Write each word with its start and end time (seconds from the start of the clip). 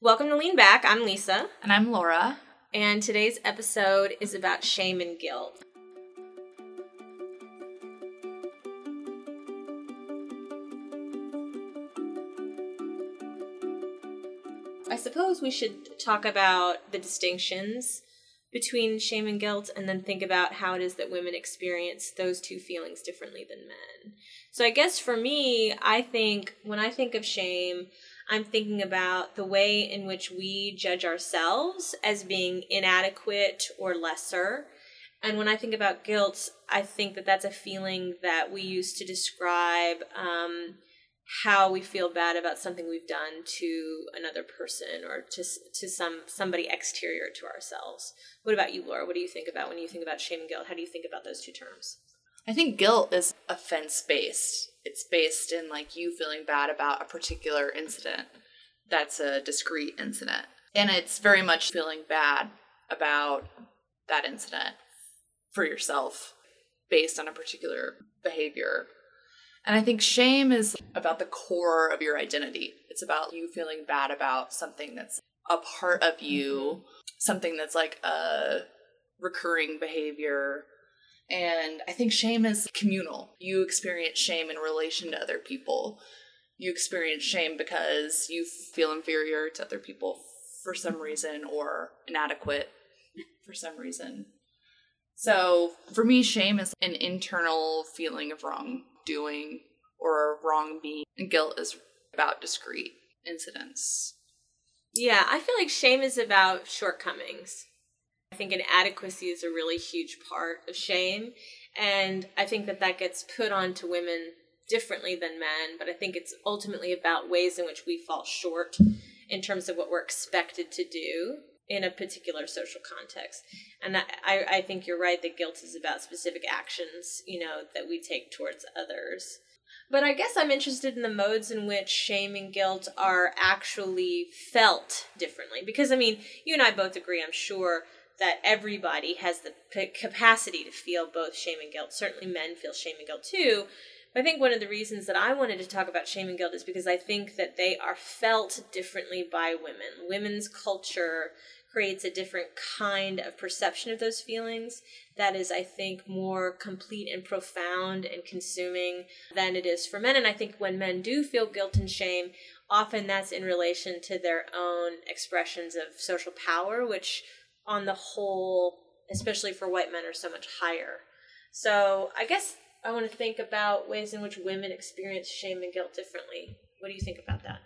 Welcome 0.00 0.28
to 0.28 0.36
Lean 0.36 0.56
Back. 0.56 0.84
I'm 0.86 1.04
Lisa, 1.04 1.48
And 1.62 1.72
I'm 1.72 1.90
Laura. 1.90 2.38
and 2.74 3.02
today's 3.02 3.38
episode 3.44 4.14
is 4.20 4.34
about 4.34 4.62
shame 4.64 5.00
and 5.00 5.18
guilt. 5.18 5.64
I 14.88 14.96
suppose 14.96 15.42
we 15.42 15.50
should 15.50 15.98
talk 15.98 16.24
about 16.24 16.92
the 16.92 16.98
distinctions 16.98 18.02
between 18.52 18.98
shame 18.98 19.26
and 19.26 19.40
guilt 19.40 19.68
and 19.76 19.88
then 19.88 20.02
think 20.02 20.22
about 20.22 20.54
how 20.54 20.74
it 20.74 20.80
is 20.80 20.94
that 20.94 21.10
women 21.10 21.34
experience 21.34 22.10
those 22.12 22.40
two 22.40 22.58
feelings 22.58 23.02
differently 23.02 23.44
than 23.48 23.66
men. 23.66 24.14
So 24.52 24.64
I 24.64 24.70
guess 24.70 24.98
for 24.98 25.16
me, 25.16 25.74
I 25.82 26.00
think 26.02 26.54
when 26.64 26.78
I 26.78 26.90
think 26.90 27.14
of 27.14 27.24
shame, 27.24 27.88
I'm 28.28 28.44
thinking 28.44 28.82
about 28.82 29.36
the 29.36 29.44
way 29.44 29.80
in 29.80 30.06
which 30.06 30.30
we 30.30 30.74
judge 30.76 31.04
ourselves 31.04 31.94
as 32.02 32.24
being 32.24 32.64
inadequate 32.68 33.64
or 33.78 33.94
lesser. 33.94 34.66
And 35.22 35.38
when 35.38 35.48
I 35.48 35.56
think 35.56 35.74
about 35.74 36.04
guilt, 36.04 36.50
I 36.68 36.82
think 36.82 37.14
that 37.14 37.24
that's 37.24 37.44
a 37.44 37.50
feeling 37.50 38.14
that 38.22 38.52
we 38.52 38.62
use 38.62 38.92
to 38.94 39.04
describe 39.04 39.98
um, 40.14 40.74
how 41.44 41.70
we 41.70 41.80
feel 41.80 42.12
bad 42.12 42.36
about 42.36 42.58
something 42.58 42.88
we've 42.88 43.08
done 43.08 43.44
to 43.58 44.06
another 44.16 44.42
person 44.42 45.04
or 45.08 45.22
to 45.32 45.44
to 45.74 45.88
some 45.88 46.22
somebody 46.26 46.68
exterior 46.70 47.26
to 47.34 47.46
ourselves. 47.46 48.12
What 48.42 48.54
about 48.54 48.74
you, 48.74 48.86
Laura? 48.86 49.06
What 49.06 49.14
do 49.14 49.20
you 49.20 49.28
think 49.28 49.48
about 49.50 49.68
when 49.68 49.78
you 49.78 49.88
think 49.88 50.04
about 50.04 50.20
shame 50.20 50.40
and 50.40 50.48
guilt? 50.48 50.66
How 50.68 50.74
do 50.74 50.80
you 50.80 50.86
think 50.86 51.04
about 51.08 51.24
those 51.24 51.42
two 51.42 51.52
terms? 51.52 51.98
I 52.46 52.52
think 52.52 52.78
guilt 52.78 53.12
is 53.12 53.34
offense 53.48 54.02
based. 54.06 54.70
It's 54.86 55.04
based 55.10 55.52
in 55.52 55.68
like 55.68 55.96
you 55.96 56.16
feeling 56.16 56.44
bad 56.46 56.70
about 56.70 57.02
a 57.02 57.06
particular 57.06 57.70
incident 57.70 58.28
that's 58.88 59.18
a 59.18 59.40
discrete 59.40 59.94
incident. 59.98 60.46
And 60.76 60.90
it's 60.90 61.18
very 61.18 61.42
much 61.42 61.72
feeling 61.72 62.02
bad 62.08 62.50
about 62.88 63.48
that 64.08 64.24
incident 64.24 64.76
for 65.52 65.64
yourself 65.64 66.34
based 66.88 67.18
on 67.18 67.26
a 67.26 67.32
particular 67.32 67.94
behavior. 68.22 68.86
And 69.64 69.74
I 69.74 69.82
think 69.82 70.00
shame 70.00 70.52
is 70.52 70.76
about 70.94 71.18
the 71.18 71.24
core 71.24 71.88
of 71.88 72.00
your 72.00 72.16
identity. 72.16 72.74
It's 72.88 73.02
about 73.02 73.32
you 73.32 73.50
feeling 73.52 73.84
bad 73.88 74.12
about 74.12 74.52
something 74.52 74.94
that's 74.94 75.20
a 75.50 75.56
part 75.56 76.04
of 76.04 76.22
you, 76.22 76.60
mm-hmm. 76.60 76.82
something 77.18 77.56
that's 77.56 77.74
like 77.74 77.98
a 78.04 78.60
recurring 79.20 79.78
behavior. 79.80 80.64
And 81.30 81.82
I 81.88 81.92
think 81.92 82.12
shame 82.12 82.46
is 82.46 82.68
communal. 82.72 83.34
You 83.40 83.62
experience 83.62 84.18
shame 84.18 84.48
in 84.50 84.56
relation 84.56 85.10
to 85.10 85.20
other 85.20 85.38
people. 85.38 85.98
You 86.56 86.70
experience 86.70 87.24
shame 87.24 87.56
because 87.56 88.28
you 88.30 88.44
feel 88.44 88.92
inferior 88.92 89.48
to 89.50 89.64
other 89.64 89.78
people 89.78 90.20
for 90.62 90.74
some 90.74 91.00
reason 91.00 91.42
or 91.44 91.90
inadequate 92.08 92.70
for 93.44 93.54
some 93.54 93.78
reason. 93.78 94.26
So 95.16 95.72
for 95.94 96.04
me, 96.04 96.22
shame 96.22 96.60
is 96.60 96.74
an 96.82 96.94
internal 96.94 97.84
feeling 97.96 98.32
of 98.32 98.44
wrongdoing 98.44 99.60
or 99.98 100.38
wrong 100.44 100.78
being, 100.82 101.04
and 101.16 101.30
guilt 101.30 101.58
is 101.58 101.76
about 102.12 102.40
discrete 102.40 102.92
incidents. 103.26 104.14
Yeah, 104.94 105.24
I 105.28 105.40
feel 105.40 105.54
like 105.58 105.70
shame 105.70 106.02
is 106.02 106.18
about 106.18 106.66
shortcomings. 106.66 107.64
I 108.32 108.36
think 108.36 108.52
inadequacy 108.52 109.26
is 109.26 109.42
a 109.42 109.48
really 109.48 109.78
huge 109.78 110.18
part 110.28 110.58
of 110.68 110.76
shame. 110.76 111.32
And 111.80 112.26
I 112.36 112.44
think 112.44 112.66
that 112.66 112.80
that 112.80 112.98
gets 112.98 113.24
put 113.34 113.50
onto 113.50 113.90
women 113.90 114.32
differently 114.68 115.14
than 115.14 115.40
men, 115.40 115.78
but 115.78 115.88
I 115.88 115.94
think 115.94 116.16
it's 116.16 116.34
ultimately 116.44 116.92
about 116.92 117.30
ways 117.30 117.58
in 117.58 117.64
which 117.64 117.84
we 117.86 117.96
fall 117.96 118.24
short 118.24 118.76
in 119.30 119.40
terms 119.40 119.70
of 119.70 119.76
what 119.76 119.90
we're 119.90 120.02
expected 120.02 120.70
to 120.72 120.84
do 120.84 121.38
in 121.68 121.82
a 121.82 121.90
particular 121.90 122.46
social 122.46 122.80
context. 122.86 123.42
And 123.82 123.96
I, 123.96 124.44
I 124.48 124.60
think 124.60 124.86
you're 124.86 125.00
right 125.00 125.20
that 125.22 125.38
guilt 125.38 125.62
is 125.64 125.74
about 125.74 126.02
specific 126.02 126.44
actions, 126.50 127.22
you 127.26 127.40
know, 127.40 127.62
that 127.74 127.88
we 127.88 128.02
take 128.02 128.32
towards 128.32 128.66
others. 128.76 129.38
But 129.90 130.04
I 130.04 130.14
guess 130.14 130.34
I'm 130.36 130.50
interested 130.50 130.96
in 130.96 131.02
the 131.02 131.08
modes 131.08 131.50
in 131.50 131.66
which 131.66 131.88
shame 131.88 132.34
and 132.34 132.52
guilt 132.52 132.88
are 132.98 133.32
actually 133.40 134.26
felt 134.52 135.06
differently. 135.16 135.60
Because, 135.64 135.92
I 135.92 135.96
mean, 135.96 136.18
you 136.44 136.54
and 136.54 136.62
I 136.62 136.70
both 136.70 136.96
agree, 136.96 137.22
I'm 137.22 137.32
sure, 137.32 137.84
that 138.18 138.40
everybody 138.44 139.14
has 139.14 139.40
the 139.40 139.52
p- 139.70 139.86
capacity 139.86 140.64
to 140.64 140.70
feel 140.70 141.06
both 141.06 141.36
shame 141.36 141.58
and 141.62 141.72
guilt. 141.72 141.92
Certainly, 141.92 142.32
men 142.32 142.54
feel 142.54 142.72
shame 142.72 142.96
and 142.98 143.06
guilt 143.06 143.24
too. 143.24 143.64
But 144.12 144.20
I 144.20 144.24
think 144.24 144.40
one 144.40 144.52
of 144.52 144.60
the 144.60 144.68
reasons 144.68 145.04
that 145.06 145.16
I 145.16 145.34
wanted 145.34 145.58
to 145.58 145.68
talk 145.68 145.88
about 145.88 146.08
shame 146.08 146.28
and 146.28 146.38
guilt 146.38 146.54
is 146.54 146.64
because 146.64 146.86
I 146.86 146.96
think 146.96 147.36
that 147.36 147.58
they 147.58 147.76
are 147.76 147.94
felt 147.94 148.62
differently 148.72 149.22
by 149.30 149.54
women. 149.54 150.08
Women's 150.08 150.48
culture 150.48 151.32
creates 151.70 152.04
a 152.04 152.10
different 152.10 152.48
kind 152.78 153.20
of 153.20 153.36
perception 153.36 153.92
of 153.92 154.00
those 154.00 154.22
feelings 154.22 154.80
that 155.18 155.36
is, 155.36 155.52
I 155.52 155.62
think, 155.62 156.08
more 156.08 156.50
complete 156.50 157.12
and 157.12 157.22
profound 157.22 158.06
and 158.06 158.24
consuming 158.24 159.04
than 159.34 159.56
it 159.56 159.66
is 159.66 159.86
for 159.86 160.00
men. 160.00 160.16
And 160.16 160.26
I 160.26 160.32
think 160.32 160.54
when 160.56 160.78
men 160.78 161.02
do 161.02 161.22
feel 161.22 161.44
guilt 161.44 161.76
and 161.76 161.90
shame, 161.90 162.30
often 162.70 163.06
that's 163.06 163.30
in 163.30 163.44
relation 163.44 164.00
to 164.04 164.18
their 164.18 164.46
own 164.56 164.92
expressions 165.06 165.74
of 165.74 166.00
social 166.00 166.32
power, 166.32 166.86
which 166.86 167.24
on 167.66 167.84
the 167.84 167.94
whole, 167.94 168.74
especially 169.10 169.52
for 169.52 169.68
white 169.68 169.92
men, 169.92 170.04
are 170.04 170.14
so 170.14 170.30
much 170.30 170.46
higher. 170.60 171.00
So 171.52 172.10
I 172.16 172.26
guess 172.26 172.56
I 172.84 172.92
want 172.92 173.10
to 173.10 173.16
think 173.16 173.38
about 173.38 173.88
ways 173.88 174.12
in 174.12 174.22
which 174.22 174.38
women 174.38 174.70
experience 174.70 175.28
shame 175.28 175.62
and 175.62 175.72
guilt 175.72 175.94
differently. 175.94 176.56
What 176.80 176.88
do 176.88 176.94
you 176.94 177.00
think 177.00 177.18
about 177.22 177.42
that? 177.42 177.60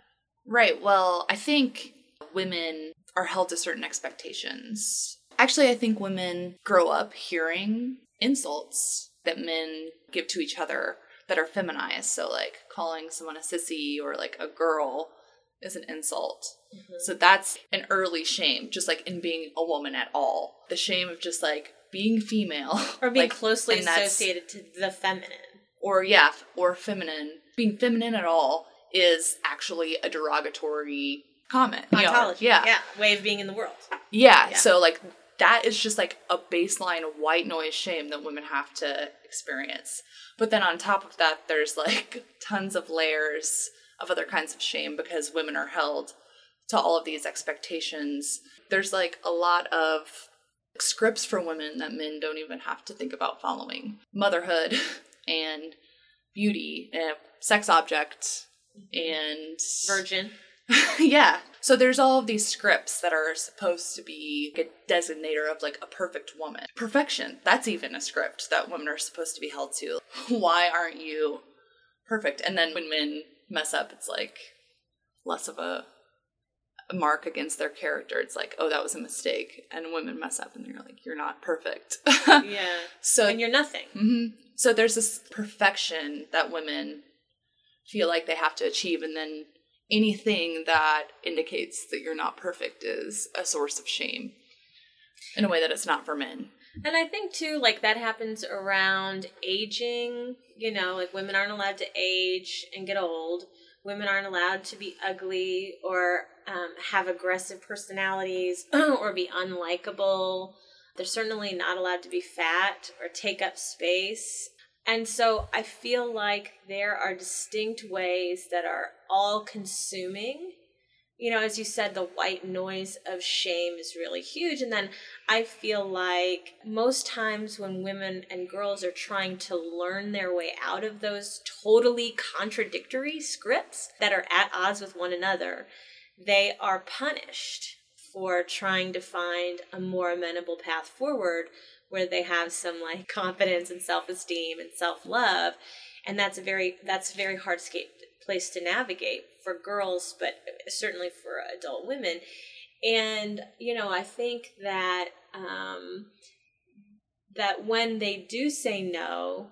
Right. 0.45 0.81
Well, 0.81 1.25
I 1.29 1.35
think 1.35 1.93
women 2.33 2.93
are 3.15 3.25
held 3.25 3.49
to 3.49 3.57
certain 3.57 3.83
expectations. 3.83 5.17
Actually, 5.37 5.69
I 5.69 5.75
think 5.75 5.99
women 5.99 6.55
grow 6.63 6.89
up 6.89 7.13
hearing 7.13 7.97
insults 8.19 9.11
that 9.25 9.37
men 9.37 9.89
give 10.11 10.27
to 10.27 10.39
each 10.39 10.57
other 10.57 10.97
that 11.27 11.37
are 11.37 11.45
feminized. 11.45 12.09
So, 12.09 12.29
like 12.29 12.59
calling 12.73 13.07
someone 13.09 13.37
a 13.37 13.41
sissy 13.41 13.97
or 14.01 14.15
like 14.15 14.37
a 14.39 14.47
girl 14.47 15.09
is 15.61 15.75
an 15.75 15.85
insult. 15.87 16.45
Mm-hmm. 16.75 16.93
So, 16.99 17.13
that's 17.13 17.57
an 17.71 17.85
early 17.89 18.23
shame, 18.23 18.69
just 18.71 18.87
like 18.87 19.07
in 19.07 19.21
being 19.21 19.51
a 19.57 19.65
woman 19.65 19.95
at 19.95 20.09
all. 20.13 20.55
The 20.69 20.77
shame 20.77 21.09
of 21.09 21.19
just 21.19 21.43
like 21.43 21.73
being 21.91 22.21
female 22.21 22.79
or 23.01 23.11
being 23.11 23.29
like, 23.29 23.37
closely 23.37 23.79
associated 23.79 24.49
to 24.49 24.63
the 24.79 24.91
feminine. 24.91 25.29
Or, 25.81 26.03
yeah, 26.03 26.31
or 26.55 26.75
feminine. 26.75 27.39
Being 27.57 27.77
feminine 27.77 28.15
at 28.15 28.25
all 28.25 28.67
is 28.93 29.37
actually 29.45 29.97
a 30.03 30.09
derogatory 30.09 31.23
comment. 31.51 31.85
Ontology. 31.93 32.45
You 32.45 32.51
know? 32.51 32.57
Yeah. 32.57 32.63
Yeah. 32.65 32.99
Way 32.99 33.15
of 33.15 33.23
being 33.23 33.39
in 33.39 33.47
the 33.47 33.53
world. 33.53 33.75
Yeah. 34.09 34.49
yeah. 34.51 34.57
So 34.57 34.79
like 34.79 35.01
that 35.39 35.65
is 35.65 35.77
just 35.77 35.97
like 35.97 36.17
a 36.29 36.37
baseline 36.37 37.01
white 37.17 37.47
noise 37.47 37.73
shame 37.73 38.09
that 38.09 38.23
women 38.23 38.43
have 38.45 38.73
to 38.75 39.09
experience. 39.25 40.01
But 40.37 40.51
then 40.51 40.63
on 40.63 40.77
top 40.77 41.03
of 41.03 41.17
that, 41.17 41.47
there's 41.47 41.77
like 41.77 42.23
tons 42.41 42.75
of 42.75 42.89
layers 42.89 43.69
of 44.01 44.09
other 44.09 44.25
kinds 44.25 44.53
of 44.53 44.61
shame 44.61 44.95
because 44.97 45.31
women 45.33 45.55
are 45.55 45.67
held 45.67 46.13
to 46.69 46.79
all 46.79 46.97
of 46.97 47.05
these 47.05 47.25
expectations. 47.25 48.39
There's 48.69 48.93
like 48.93 49.19
a 49.25 49.31
lot 49.31 49.67
of 49.67 50.29
scripts 50.79 51.25
for 51.25 51.39
women 51.41 51.77
that 51.77 51.93
men 51.93 52.19
don't 52.19 52.37
even 52.37 52.59
have 52.59 52.83
to 52.85 52.93
think 52.93 53.13
about 53.13 53.41
following. 53.41 53.97
Motherhood 54.13 54.75
and 55.27 55.75
beauty, 56.33 56.89
and 56.93 57.15
sex 57.39 57.69
object, 57.69 58.45
and 58.93 59.59
virgin. 59.87 60.31
yeah. 60.99 61.39
So 61.59 61.75
there's 61.75 61.99
all 61.99 62.19
of 62.19 62.27
these 62.27 62.47
scripts 62.47 63.01
that 63.01 63.13
are 63.13 63.35
supposed 63.35 63.95
to 63.95 64.01
be 64.01 64.55
a 64.57 64.91
designator 64.91 65.51
of 65.51 65.61
like 65.61 65.77
a 65.81 65.85
perfect 65.87 66.33
woman. 66.39 66.65
Perfection. 66.75 67.39
That's 67.43 67.67
even 67.67 67.95
a 67.95 68.01
script 68.01 68.49
that 68.49 68.71
women 68.71 68.87
are 68.87 68.97
supposed 68.97 69.35
to 69.35 69.41
be 69.41 69.49
held 69.49 69.73
to. 69.79 69.99
Why 70.29 70.69
aren't 70.73 71.01
you 71.01 71.41
perfect? 72.07 72.41
And 72.41 72.57
then 72.57 72.73
when 72.73 72.89
men 72.89 73.23
mess 73.51 73.73
up, 73.73 73.91
it's 73.91 74.07
like 74.07 74.37
less 75.25 75.47
of 75.47 75.59
a, 75.59 75.85
a 76.89 76.95
mark 76.95 77.25
against 77.25 77.59
their 77.59 77.69
character. 77.69 78.19
It's 78.19 78.35
like, 78.35 78.55
oh, 78.57 78.69
that 78.69 78.81
was 78.81 78.95
a 78.95 79.01
mistake. 79.01 79.63
And 79.71 79.93
women 79.93 80.19
mess 80.19 80.39
up 80.39 80.55
and 80.55 80.65
they're 80.65 80.81
like, 80.81 81.05
you're 81.05 81.17
not 81.17 81.41
perfect. 81.41 81.97
yeah. 82.27 82.79
So 83.01 83.27
and 83.27 83.39
you're 83.39 83.49
nothing. 83.49 83.85
Mm-hmm. 83.95 84.35
So 84.55 84.73
there's 84.73 84.95
this 84.95 85.19
perfection 85.31 86.27
that 86.31 86.51
women 86.51 87.03
feel 87.87 88.07
like 88.07 88.25
they 88.25 88.35
have 88.35 88.55
to 88.55 88.65
achieve, 88.65 89.01
and 89.01 89.15
then 89.15 89.45
anything 89.89 90.63
that 90.65 91.07
indicates 91.23 91.87
that 91.91 92.01
you're 92.01 92.15
not 92.15 92.37
perfect 92.37 92.83
is 92.83 93.27
a 93.37 93.43
source 93.43 93.79
of 93.79 93.87
shame 93.87 94.31
in 95.35 95.45
a 95.45 95.49
way 95.49 95.59
that 95.59 95.71
it's 95.71 95.85
not 95.85 96.05
for 96.05 96.15
men. 96.15 96.49
And 96.83 96.95
I 96.95 97.05
think 97.05 97.33
too, 97.33 97.59
like 97.61 97.81
that 97.81 97.97
happens 97.97 98.43
around 98.43 99.27
aging. 99.43 100.35
You 100.57 100.71
know, 100.71 100.95
like 100.95 101.13
women 101.13 101.35
aren't 101.35 101.51
allowed 101.51 101.77
to 101.79 101.87
age 101.95 102.65
and 102.75 102.87
get 102.87 102.97
old. 102.97 103.43
Women 103.83 104.07
aren't 104.07 104.27
allowed 104.27 104.63
to 104.65 104.75
be 104.75 104.95
ugly 105.03 105.75
or 105.83 106.27
um, 106.47 106.69
have 106.91 107.07
aggressive 107.07 107.61
personalities 107.61 108.65
or 108.73 109.13
be 109.13 109.27
unlikable. 109.27 110.53
They're 110.95 111.05
certainly 111.05 111.53
not 111.53 111.77
allowed 111.77 112.03
to 112.03 112.09
be 112.09 112.21
fat 112.21 112.91
or 113.01 113.07
take 113.07 113.41
up 113.41 113.57
space. 113.57 114.49
And 114.85 115.07
so 115.07 115.47
I 115.53 115.63
feel 115.63 116.11
like 116.11 116.53
there 116.67 116.95
are 116.95 117.13
distinct 117.13 117.83
ways 117.89 118.47
that 118.51 118.65
are 118.65 118.91
all 119.09 119.41
consuming, 119.41 120.51
you 121.21 121.29
know, 121.29 121.39
as 121.39 121.59
you 121.59 121.63
said, 121.63 121.93
the 121.93 122.01
white 122.15 122.43
noise 122.43 122.97
of 123.05 123.21
shame 123.21 123.75
is 123.79 123.95
really 123.95 124.21
huge. 124.21 124.63
And 124.63 124.71
then 124.71 124.89
I 125.29 125.43
feel 125.43 125.87
like 125.87 126.55
most 126.65 127.05
times 127.05 127.59
when 127.59 127.83
women 127.83 128.25
and 128.31 128.49
girls 128.49 128.83
are 128.83 128.91
trying 128.91 129.37
to 129.37 129.55
learn 129.55 130.13
their 130.13 130.33
way 130.35 130.53
out 130.59 130.83
of 130.83 130.99
those 130.99 131.41
totally 131.63 132.15
contradictory 132.39 133.19
scripts 133.19 133.89
that 133.99 134.11
are 134.11 134.25
at 134.35 134.49
odds 134.51 134.81
with 134.81 134.95
one 134.95 135.13
another, 135.13 135.67
they 136.17 136.53
are 136.59 136.79
punished 136.79 137.75
for 138.11 138.41
trying 138.41 138.91
to 138.93 138.99
find 138.99 139.59
a 139.71 139.79
more 139.79 140.11
amenable 140.11 140.57
path 140.57 140.87
forward 140.87 141.45
where 141.89 142.07
they 142.07 142.23
have 142.23 142.51
some 142.51 142.81
like 142.81 143.07
confidence 143.13 143.69
and 143.69 143.79
self-esteem 143.79 144.59
and 144.59 144.71
self-love 144.75 145.53
and 146.05 146.17
that's 146.17 146.37
a 146.37 146.41
very 146.41 146.75
that's 146.85 147.13
a 147.13 147.17
very 147.17 147.37
hard 147.37 147.59
place 148.25 148.49
to 148.49 148.63
navigate 148.63 149.23
for 149.43 149.57
girls 149.57 150.15
but 150.19 150.35
certainly 150.67 151.09
for 151.09 151.41
adult 151.57 151.87
women. 151.87 152.19
And 152.83 153.41
you 153.59 153.75
know 153.75 153.91
i 153.91 154.01
think 154.01 154.53
that 154.63 155.09
um 155.35 156.07
that 157.35 157.65
when 157.65 157.99
they 157.99 158.17
do 158.17 158.49
say 158.49 158.81
no 158.81 159.47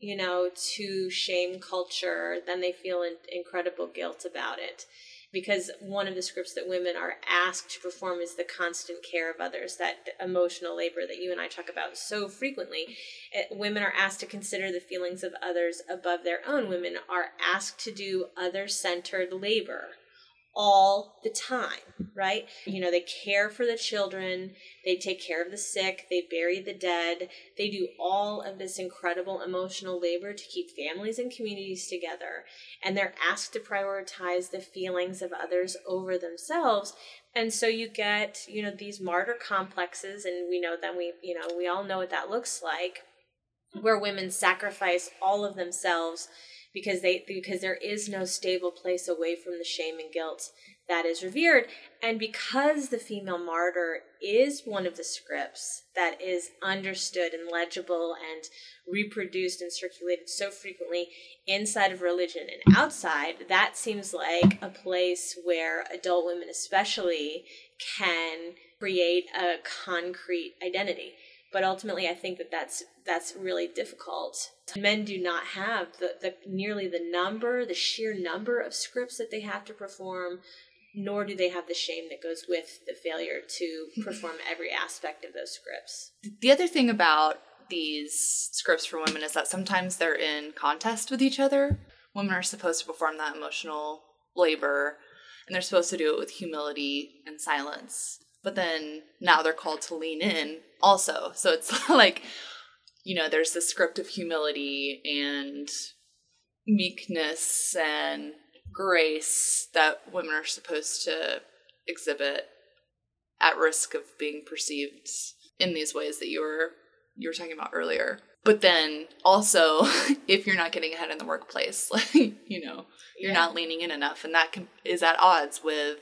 you 0.00 0.16
know 0.16 0.50
to 0.74 1.10
shame 1.10 1.60
culture 1.60 2.38
then 2.46 2.60
they 2.60 2.72
feel 2.72 3.02
in, 3.02 3.16
incredible 3.30 3.86
guilt 3.86 4.24
about 4.28 4.58
it 4.58 4.86
because 5.32 5.70
one 5.80 6.06
of 6.06 6.14
the 6.14 6.22
scripts 6.22 6.52
that 6.54 6.68
women 6.68 6.94
are 6.96 7.16
asked 7.28 7.70
to 7.70 7.80
perform 7.80 8.20
is 8.20 8.34
the 8.34 8.44
constant 8.44 9.02
care 9.02 9.30
of 9.30 9.40
others, 9.40 9.76
that 9.76 10.10
emotional 10.20 10.76
labor 10.76 11.06
that 11.06 11.16
you 11.16 11.32
and 11.32 11.40
I 11.40 11.48
talk 11.48 11.70
about 11.70 11.96
so 11.96 12.28
frequently. 12.28 12.96
Eh, 13.32 13.44
women 13.50 13.82
are 13.82 13.94
asked 13.96 14.20
to 14.20 14.26
consider 14.26 14.70
the 14.70 14.80
feelings 14.80 15.22
of 15.22 15.34
others 15.42 15.82
above 15.90 16.24
their 16.24 16.40
own. 16.46 16.68
Women 16.68 16.96
are 17.08 17.30
asked 17.42 17.78
to 17.84 17.92
do 17.92 18.26
other 18.36 18.68
centered 18.68 19.32
labor 19.32 19.88
all 20.54 21.18
the 21.24 21.30
time, 21.30 22.10
right? 22.14 22.46
You 22.66 22.80
know, 22.80 22.90
they 22.90 23.04
care 23.24 23.48
for 23.48 23.64
the 23.64 23.76
children, 23.76 24.52
they 24.84 24.96
take 24.96 25.22
care 25.22 25.42
of 25.42 25.50
the 25.50 25.56
sick, 25.56 26.06
they 26.10 26.26
bury 26.30 26.60
the 26.60 26.74
dead, 26.74 27.28
they 27.56 27.70
do 27.70 27.88
all 27.98 28.42
of 28.42 28.58
this 28.58 28.78
incredible 28.78 29.40
emotional 29.40 30.00
labor 30.00 30.34
to 30.34 30.44
keep 30.44 30.70
families 30.70 31.18
and 31.18 31.32
communities 31.32 31.88
together. 31.88 32.44
And 32.84 32.96
they're 32.96 33.14
asked 33.30 33.54
to 33.54 33.60
prioritize 33.60 34.50
the 34.50 34.60
feelings 34.60 35.22
of 35.22 35.32
others 35.32 35.76
over 35.86 36.18
themselves. 36.18 36.92
And 37.34 37.52
so 37.52 37.66
you 37.66 37.88
get, 37.88 38.40
you 38.46 38.62
know, 38.62 38.72
these 38.76 39.00
martyr 39.00 39.36
complexes, 39.42 40.26
and 40.26 40.50
we 40.50 40.60
know 40.60 40.76
that 40.80 40.96
we, 40.96 41.14
you 41.22 41.34
know, 41.34 41.56
we 41.56 41.66
all 41.66 41.82
know 41.82 41.98
what 41.98 42.10
that 42.10 42.28
looks 42.28 42.62
like, 42.62 43.00
where 43.80 43.98
women 43.98 44.30
sacrifice 44.30 45.08
all 45.22 45.46
of 45.46 45.56
themselves 45.56 46.28
because 46.72 47.02
they 47.02 47.24
because 47.26 47.60
there 47.60 47.76
is 47.76 48.08
no 48.08 48.24
stable 48.24 48.70
place 48.70 49.08
away 49.08 49.36
from 49.36 49.58
the 49.58 49.64
shame 49.64 49.98
and 49.98 50.12
guilt 50.12 50.50
that 50.88 51.06
is 51.06 51.22
revered. 51.22 51.66
And 52.02 52.18
because 52.18 52.88
the 52.88 52.98
female 52.98 53.38
martyr 53.38 54.00
is 54.20 54.62
one 54.64 54.86
of 54.86 54.96
the 54.96 55.04
scripts 55.04 55.84
that 55.94 56.20
is 56.20 56.50
understood 56.62 57.32
and 57.32 57.50
legible 57.50 58.14
and 58.14 58.42
reproduced 58.90 59.62
and 59.62 59.72
circulated 59.72 60.28
so 60.28 60.50
frequently 60.50 61.08
inside 61.46 61.92
of 61.92 62.02
religion 62.02 62.46
and 62.50 62.76
outside 62.76 63.34
that 63.48 63.76
seems 63.76 64.12
like 64.12 64.58
a 64.60 64.68
place 64.68 65.38
where 65.44 65.84
adult 65.92 66.26
women 66.26 66.48
especially 66.48 67.44
can 67.96 68.54
create 68.78 69.24
a 69.36 69.56
concrete 69.84 70.54
identity 70.64 71.14
but 71.52 71.64
ultimately 71.64 72.08
i 72.08 72.14
think 72.14 72.38
that 72.38 72.50
that's 72.50 72.84
that's 73.04 73.34
really 73.36 73.66
difficult. 73.66 74.50
Men 74.76 75.04
do 75.04 75.20
not 75.20 75.44
have 75.44 75.88
the, 75.98 76.14
the 76.20 76.34
nearly 76.46 76.88
the 76.88 77.02
number 77.10 77.64
the 77.64 77.74
sheer 77.74 78.14
number 78.14 78.60
of 78.60 78.74
scripts 78.74 79.18
that 79.18 79.30
they 79.30 79.40
have 79.40 79.64
to 79.66 79.74
perform 79.74 80.40
nor 80.94 81.24
do 81.24 81.34
they 81.34 81.48
have 81.48 81.66
the 81.66 81.74
shame 81.74 82.04
that 82.10 82.22
goes 82.22 82.44
with 82.48 82.84
the 82.86 82.92
failure 82.92 83.40
to 83.48 83.86
perform 84.04 84.34
every 84.50 84.70
aspect 84.70 85.24
of 85.24 85.32
those 85.32 85.52
scripts. 85.52 86.12
The 86.40 86.52
other 86.52 86.66
thing 86.66 86.90
about 86.90 87.38
these 87.70 88.50
scripts 88.52 88.84
for 88.84 89.02
women 89.02 89.22
is 89.22 89.32
that 89.32 89.48
sometimes 89.48 89.96
they're 89.96 90.14
in 90.14 90.52
contest 90.52 91.10
with 91.10 91.22
each 91.22 91.40
other. 91.40 91.78
Women 92.14 92.34
are 92.34 92.42
supposed 92.42 92.80
to 92.80 92.86
perform 92.86 93.16
that 93.16 93.36
emotional 93.36 94.02
labor 94.36 94.98
and 95.46 95.54
they're 95.54 95.62
supposed 95.62 95.90
to 95.90 95.96
do 95.96 96.12
it 96.12 96.18
with 96.18 96.30
humility 96.30 97.22
and 97.26 97.40
silence. 97.40 98.18
But 98.44 98.54
then 98.54 99.02
now 99.20 99.40
they're 99.40 99.52
called 99.54 99.80
to 99.82 99.94
lean 99.94 100.20
in 100.20 100.58
also. 100.82 101.32
So 101.34 101.50
it's 101.50 101.88
like, 101.88 102.22
you 103.04 103.14
know, 103.14 103.28
there's 103.28 103.52
the 103.52 103.60
script 103.60 103.98
of 103.98 104.08
humility 104.08 105.00
and 105.04 105.68
meekness 106.66 107.74
and 107.78 108.32
grace 108.72 109.68
that 109.74 110.12
women 110.12 110.34
are 110.34 110.44
supposed 110.44 111.04
to 111.04 111.42
exhibit 111.86 112.46
at 113.40 113.56
risk 113.56 113.94
of 113.94 114.02
being 114.18 114.42
perceived 114.46 115.08
in 115.58 115.74
these 115.74 115.94
ways 115.94 116.18
that 116.18 116.28
you 116.28 116.40
were 116.40 116.70
you 117.16 117.28
were 117.28 117.34
talking 117.34 117.52
about 117.52 117.70
earlier. 117.72 118.18
But 118.44 118.60
then 118.60 119.06
also, 119.24 119.80
if 120.26 120.46
you're 120.46 120.56
not 120.56 120.72
getting 120.72 120.94
ahead 120.94 121.10
in 121.10 121.18
the 121.18 121.26
workplace, 121.26 121.90
like 121.92 122.14
you 122.14 122.64
know, 122.64 122.86
you're 123.18 123.32
yeah. 123.32 123.38
not 123.38 123.54
leaning 123.54 123.80
in 123.80 123.90
enough, 123.90 124.24
and 124.24 124.34
that 124.34 124.52
can, 124.52 124.68
is 124.84 125.02
at 125.02 125.18
odds 125.20 125.60
with 125.62 125.98